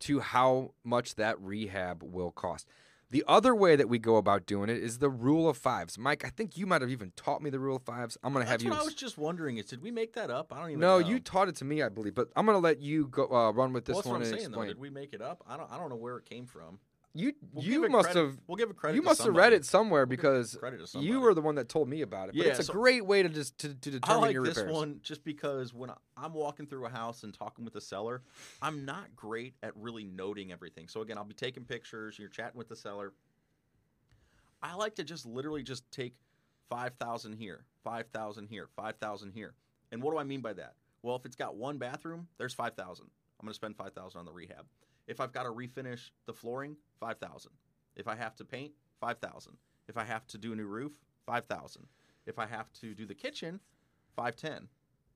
to 0.00 0.20
how 0.20 0.74
much 0.84 1.16
that 1.16 1.40
rehab 1.40 2.02
will 2.04 2.30
cost. 2.30 2.68
The 3.10 3.24
other 3.26 3.54
way 3.56 3.74
that 3.74 3.88
we 3.88 3.98
go 3.98 4.16
about 4.16 4.46
doing 4.46 4.70
it 4.70 4.76
is 4.76 4.98
the 4.98 5.10
rule 5.10 5.48
of 5.48 5.56
fives. 5.56 5.98
Mike, 5.98 6.24
I 6.24 6.28
think 6.28 6.56
you 6.56 6.64
might 6.64 6.80
have 6.80 6.90
even 6.90 7.12
taught 7.16 7.42
me 7.42 7.50
the 7.50 7.58
rule 7.58 7.76
of 7.76 7.82
fives. 7.82 8.16
I'm 8.22 8.32
going 8.32 8.44
to 8.44 8.48
have 8.48 8.60
That's 8.60 8.64
you. 8.64 8.70
what 8.70 8.80
I 8.80 8.84
was 8.84 8.94
just 8.94 9.18
wondering. 9.18 9.56
Is 9.58 9.66
did 9.66 9.82
we 9.82 9.90
make 9.90 10.12
that 10.14 10.30
up? 10.30 10.52
I 10.52 10.60
don't 10.60 10.70
even 10.70 10.80
no, 10.80 11.00
know. 11.00 11.08
you 11.08 11.18
taught 11.18 11.48
it 11.48 11.56
to 11.56 11.64
me, 11.64 11.82
I 11.82 11.88
believe, 11.88 12.14
but 12.14 12.28
I'm 12.36 12.46
going 12.46 12.54
to 12.54 12.60
let 12.60 12.80
you 12.80 13.08
go 13.08 13.26
uh, 13.26 13.50
run 13.50 13.72
with 13.72 13.84
this 13.84 13.94
well, 13.94 14.02
that's 14.02 14.06
one 14.06 14.20
what 14.20 14.26
I'm 14.26 14.32
and 14.32 14.40
saying, 14.40 14.50
though. 14.52 14.60
explain. 14.62 14.68
Did 14.68 14.78
we 14.78 14.90
make 14.90 15.12
it 15.12 15.20
up? 15.20 15.42
I 15.48 15.56
don't. 15.56 15.70
I 15.70 15.76
don't 15.76 15.88
know 15.88 15.96
where 15.96 16.18
it 16.18 16.24
came 16.24 16.46
from. 16.46 16.78
You 17.12 17.32
We'll 17.52 17.64
you 17.64 17.88
must 17.88 18.10
have 18.14 18.38
We'll 18.46 18.56
give 18.56 18.70
it 18.70 18.76
credit. 18.76 18.94
you 18.96 19.02
must 19.02 19.22
have 19.24 19.34
read 19.34 19.52
it 19.52 19.64
somewhere 19.64 20.06
give 20.06 20.10
because 20.20 20.56
you 20.94 21.18
were 21.20 21.34
the 21.34 21.40
one 21.40 21.56
that 21.56 21.68
told 21.68 21.88
me 21.88 22.02
about 22.02 22.28
it. 22.28 22.36
But 22.36 22.44
Yeah, 22.46 22.50
it's 22.50 22.60
a 22.60 22.64
so- 22.64 22.72
great 22.72 23.04
way 23.04 23.22
to 23.24 23.28
just 23.28 23.58
to, 23.58 23.74
to 23.74 23.88
I 23.88 23.92
determine 23.92 24.20
like 24.22 24.32
your 24.32 24.44
this 24.44 24.62
one 24.62 25.00
just 25.02 25.24
because 25.24 25.74
when 25.74 25.90
I- 25.90 25.96
I'm 26.16 26.32
walking 26.34 26.66
through 26.68 26.86
a 26.86 26.88
house 26.90 27.24
and 27.24 27.34
talking 27.34 27.64
with 27.64 27.74
the 27.74 27.80
seller, 27.80 28.22
I'm 28.62 28.84
not 28.84 29.16
great 29.16 29.54
at 29.64 29.76
really 29.76 30.04
noting 30.04 30.52
everything. 30.52 30.86
So 30.86 31.00
again, 31.00 31.18
I'll 31.18 31.24
be 31.24 31.34
taking 31.34 31.64
pictures. 31.64 32.16
You're 32.16 32.28
chatting 32.28 32.56
with 32.58 32.68
the 32.68 32.76
seller. 32.76 33.12
I 34.62 34.74
like 34.74 34.94
to 34.96 35.04
just 35.04 35.26
literally 35.26 35.62
just 35.64 35.90
take 35.90 36.14
five 36.68 36.92
thousand 37.00 37.32
here, 37.34 37.64
five 37.82 38.06
thousand 38.12 38.46
here, 38.48 38.68
five 38.76 38.96
thousand 38.98 39.32
here. 39.32 39.54
And 39.90 40.00
what 40.00 40.12
do 40.12 40.18
I 40.18 40.24
mean 40.24 40.42
by 40.42 40.52
that? 40.52 40.74
Well, 41.02 41.16
if 41.16 41.24
it's 41.24 41.34
got 41.34 41.56
one 41.56 41.78
bathroom, 41.78 42.28
there's 42.38 42.54
five 42.54 42.74
thousand. 42.74 43.06
I'm 43.40 43.46
going 43.46 43.50
to 43.52 43.54
spend 43.56 43.76
five 43.76 43.94
thousand 43.94 44.20
on 44.20 44.26
the 44.26 44.32
rehab. 44.32 44.66
If 45.06 45.20
I've 45.20 45.32
got 45.32 45.44
to 45.44 45.50
refinish 45.50 46.10
the 46.26 46.32
flooring, 46.32 46.76
five 46.98 47.18
thousand. 47.18 47.52
If 47.96 48.06
I 48.08 48.16
have 48.16 48.36
to 48.36 48.44
paint, 48.44 48.72
five 49.00 49.18
thousand. 49.18 49.56
If 49.88 49.96
I 49.96 50.04
have 50.04 50.26
to 50.28 50.38
do 50.38 50.52
a 50.52 50.56
new 50.56 50.66
roof, 50.66 50.92
five 51.26 51.46
thousand. 51.46 51.86
If 52.26 52.38
I 52.38 52.46
have 52.46 52.72
to 52.74 52.94
do 52.94 53.06
the 53.06 53.14
kitchen, 53.14 53.60
five 54.14 54.36
ten, 54.36 54.68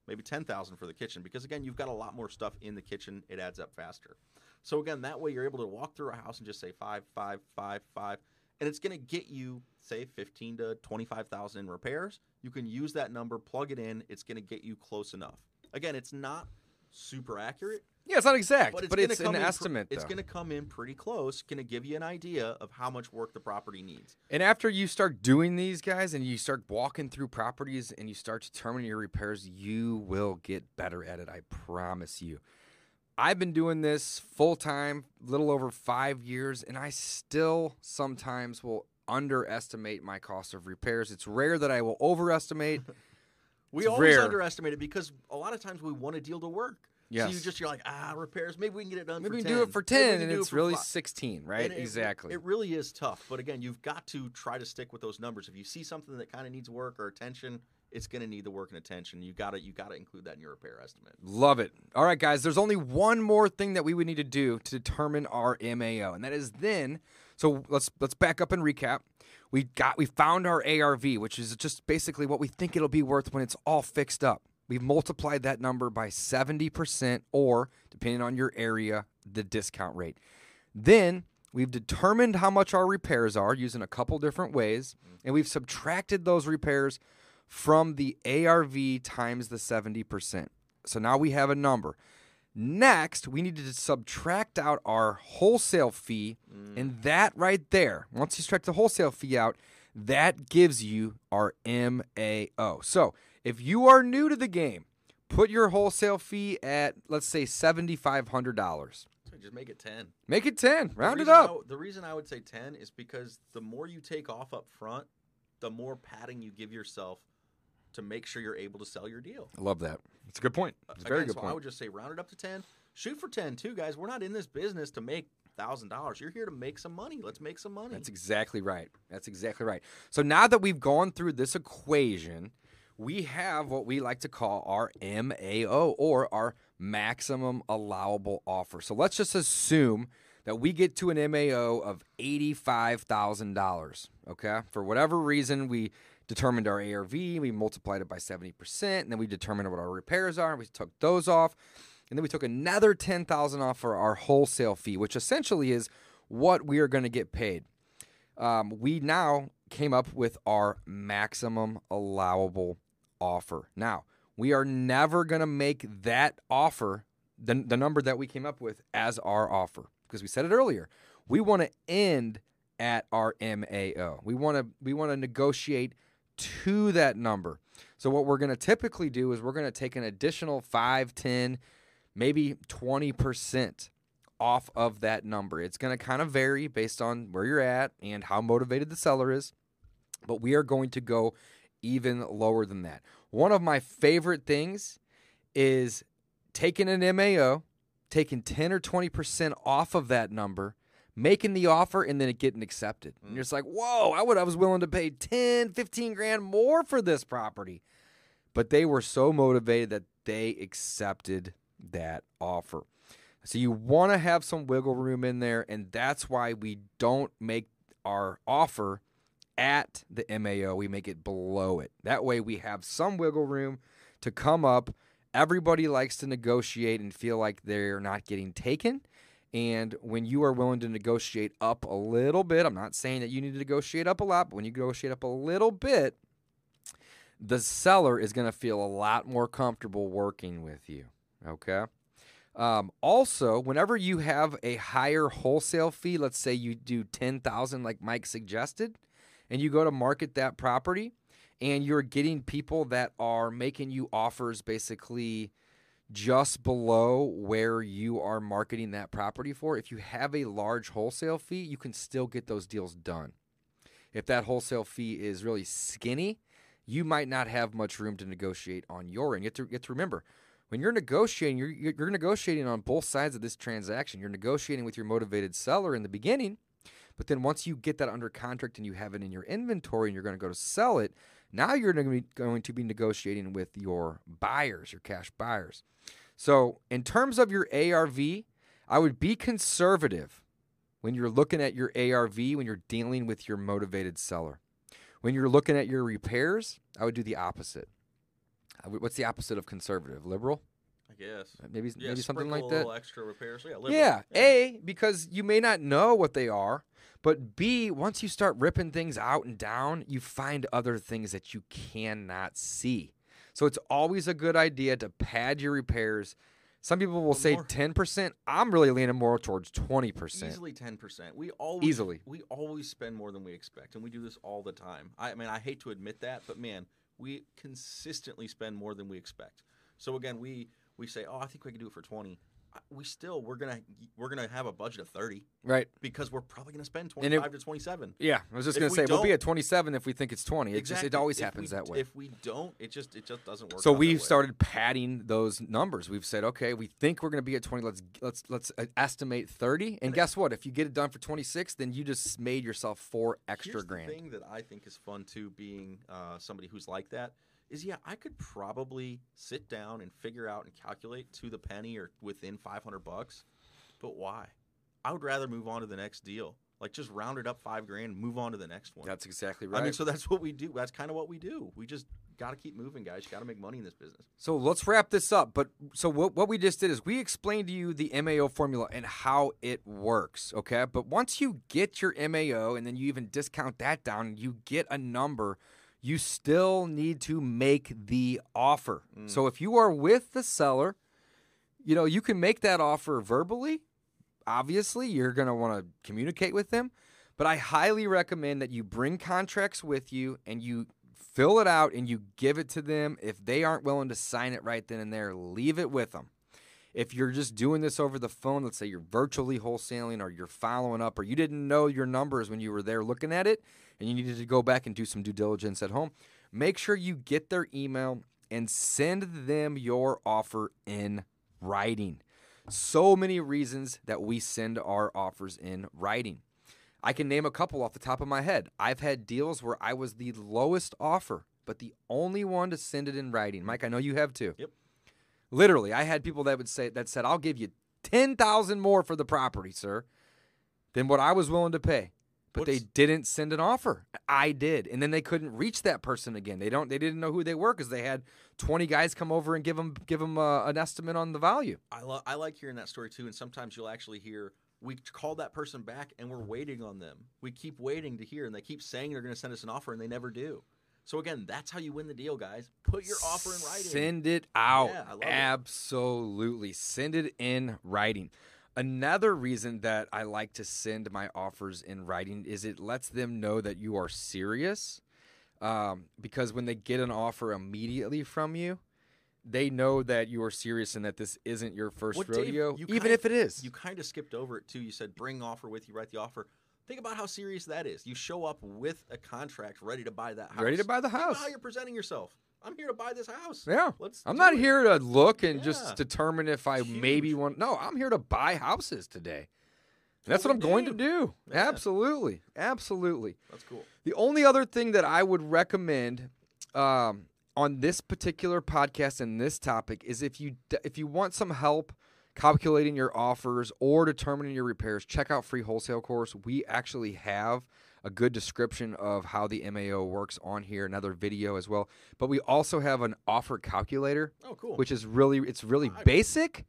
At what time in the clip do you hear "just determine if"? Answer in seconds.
495.64-496.66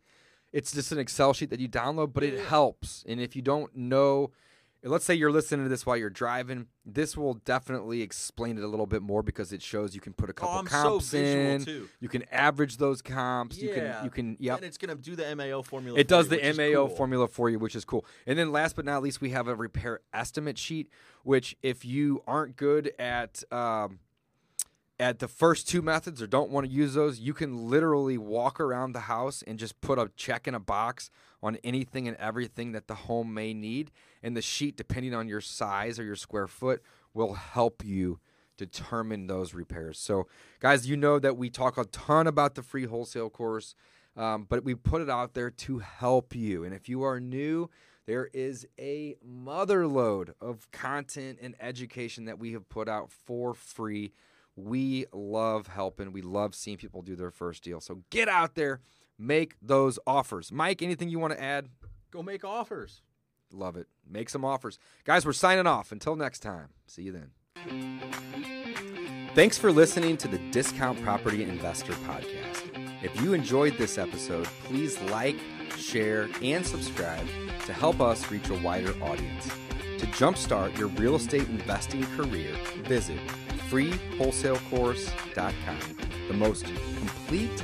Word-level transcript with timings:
It's 0.54 0.72
just 0.72 0.94
an 0.94 1.00
Excel 1.00 1.34
sheet 1.34 1.50
that 1.50 1.60
you 1.60 1.68
download, 1.68 2.14
but 2.14 2.24
it 2.24 2.40
helps. 2.40 3.04
And 3.08 3.20
if 3.20 3.36
you 3.36 3.42
don't 3.42 3.76
know, 3.76 4.32
let's 4.86 5.04
say 5.04 5.16
you're 5.16 5.32
listening 5.32 5.66
to 5.66 5.70
this 5.70 5.86
while 5.86 5.98
you're 5.98 6.10
driving, 6.10 6.68
this 6.86 7.18
will 7.18 7.34
definitely 7.34 8.02
explain 8.02 8.58
it 8.58 8.64
a 8.64 8.68
little 8.68 8.86
bit 8.86 9.02
more 9.02 9.24
because 9.24 9.52
it 9.52 9.62
shows 9.62 9.96
you 9.96 10.02
can 10.02 10.14
put 10.14 10.30
a 10.30 10.34
couple 10.34 10.56
oh, 10.56 10.60
I'm 10.60 10.68
so 10.68 10.72
comps 10.72 11.10
visual 11.10 11.46
in. 11.46 11.66
too. 11.66 11.90
You 12.00 12.10
can 12.10 12.24
average 12.32 12.78
those 12.78 13.02
comps. 13.02 13.58
You 13.58 13.74
can 13.74 14.04
you 14.04 14.10
can 14.10 14.38
yep. 14.40 14.58
And 14.58 14.66
it's 14.66 14.78
going 14.78 14.96
to 14.96 15.02
do 15.02 15.16
the 15.16 15.36
MAO 15.36 15.62
formula. 15.64 16.00
It 16.00 16.08
does 16.08 16.32
you, 16.32 16.38
the 16.38 16.54
MAO 16.54 16.88
cool. 16.88 16.96
formula 16.96 17.28
for 17.28 17.50
you, 17.50 17.58
which 17.58 17.76
is 17.76 17.84
cool. 17.84 18.06
And 18.28 18.38
then 18.38 18.52
last 18.52 18.76
but 18.76 18.86
not 18.86 19.02
least, 19.02 19.22
we 19.22 19.32
have 19.32 19.48
a 19.48 19.56
repair 19.56 20.02
estimate 20.14 20.58
sheet, 20.58 20.90
which 21.24 21.56
if 21.64 21.84
you 21.84 22.24
aren't 22.28 22.56
good 22.56 22.94
at 23.00 23.44
um, 23.52 24.00
at 25.00 25.20
the 25.20 25.28
first 25.28 25.68
two 25.68 25.82
methods 25.82 26.22
or 26.22 26.28
don't 26.28 26.52
want 26.52 26.68
to 26.68 26.72
use 26.72 26.94
those, 26.94 27.20
you 27.20 27.34
can 27.34 27.70
literally 27.70 28.18
walk 28.18 28.60
around 28.60 28.94
the 28.94 29.02
house 29.02 29.44
and 29.46 29.60
just 29.60 29.82
put 29.82 30.00
a 30.00 30.12
check 30.16 30.48
in 30.48 30.56
a 30.56 30.60
box 30.60 31.10
on 31.46 31.58
anything 31.64 32.08
and 32.08 32.18
everything 32.18 32.72
that 32.72 32.88
the 32.88 32.96
home 32.96 33.34
may 33.34 33.54
need. 33.54 33.92
And 34.24 34.36
the 34.36 34.42
sheet, 34.42 34.76
depending 34.76 35.14
on 35.14 35.28
your 35.28 35.42
size 35.42 36.00
or 36.00 36.04
your 36.04 36.16
square 36.16 36.48
foot, 36.48 36.82
will 37.14 37.36
help 37.36 37.86
you 37.86 38.20
determine 38.58 39.28
those 39.28 39.54
repairs. 39.54 40.00
So, 40.00 40.28
guys, 40.60 40.88
you 40.88 40.98
know 40.98 41.20
that 41.20 41.38
we 41.38 41.50
talk 41.50 41.78
a 41.78 41.86
ton 41.86 42.26
about 42.26 42.56
the 42.56 42.64
free 42.64 42.86
wholesale 42.86 43.30
course, 43.30 43.76
um, 44.18 44.48
but 44.50 44.64
we 44.64 44.74
put 44.74 45.02
it 45.02 45.10
out 45.10 45.36
there 45.36 45.52
to 45.52 45.80
help 45.80 46.36
you. 46.36 46.64
And 46.64 46.74
if 46.74 46.90
you 46.90 47.04
are 47.04 47.20
new, 47.20 47.70
there 48.08 48.30
is 48.34 48.68
a 48.80 49.16
mother 49.24 49.88
load 49.88 50.34
of 50.42 50.70
content 50.72 51.38
and 51.42 51.56
education 51.60 52.26
that 52.26 52.40
we 52.40 52.54
have 52.54 52.68
put 52.70 52.90
out 52.90 53.12
for 53.12 53.54
free. 53.54 54.14
We 54.56 55.06
love 55.14 55.68
helping. 55.68 56.12
We 56.12 56.22
love 56.22 56.56
seeing 56.56 56.78
people 56.78 57.02
do 57.02 57.16
their 57.16 57.32
first 57.32 57.64
deal. 57.64 57.82
So 57.82 58.04
get 58.10 58.30
out 58.30 58.56
there, 58.56 58.80
make 59.18 59.56
those 59.62 60.00
offers. 60.06 60.52
Mike, 60.52 60.82
anything 60.82 61.10
you 61.10 61.20
want 61.20 61.34
to 61.34 61.42
add? 61.42 61.70
Go 62.12 62.24
make 62.24 62.44
offers. 62.44 63.02
Love 63.52 63.78
it. 63.78 63.88
Make 64.10 64.30
some 64.30 64.46
offers. 64.46 64.80
Guys, 65.04 65.26
we're 65.26 65.34
signing 65.34 65.68
off. 65.68 65.92
Until 65.92 66.16
next 66.16 66.40
time, 66.40 66.70
see 66.88 67.04
you 67.04 67.12
then. 67.12 67.32
Thanks 69.36 69.58
for 69.58 69.72
listening 69.72 70.18
to 70.18 70.28
the 70.28 70.38
Discount 70.52 71.02
Property 71.04 71.44
Investor 71.44 71.94
Podcast. 71.94 73.04
If 73.04 73.20
you 73.22 73.34
enjoyed 73.34 73.78
this 73.78 73.98
episode, 73.98 74.46
please 74.64 75.00
like, 75.04 75.36
share, 75.78 76.30
and 76.42 76.66
subscribe 76.66 77.28
to 77.66 77.74
help 77.74 78.00
us 78.00 78.32
reach 78.32 78.50
a 78.50 78.56
wider 78.56 78.94
audience. 79.04 79.50
To 79.98 80.06
jumpstart 80.08 80.78
your 80.78 80.88
real 80.88 81.16
estate 81.16 81.48
investing 81.50 82.06
career, 82.16 82.56
visit 82.84 83.20
freewholesalecourse.com, 83.70 85.80
the 86.28 86.34
most 86.34 86.66
complete 86.98 87.64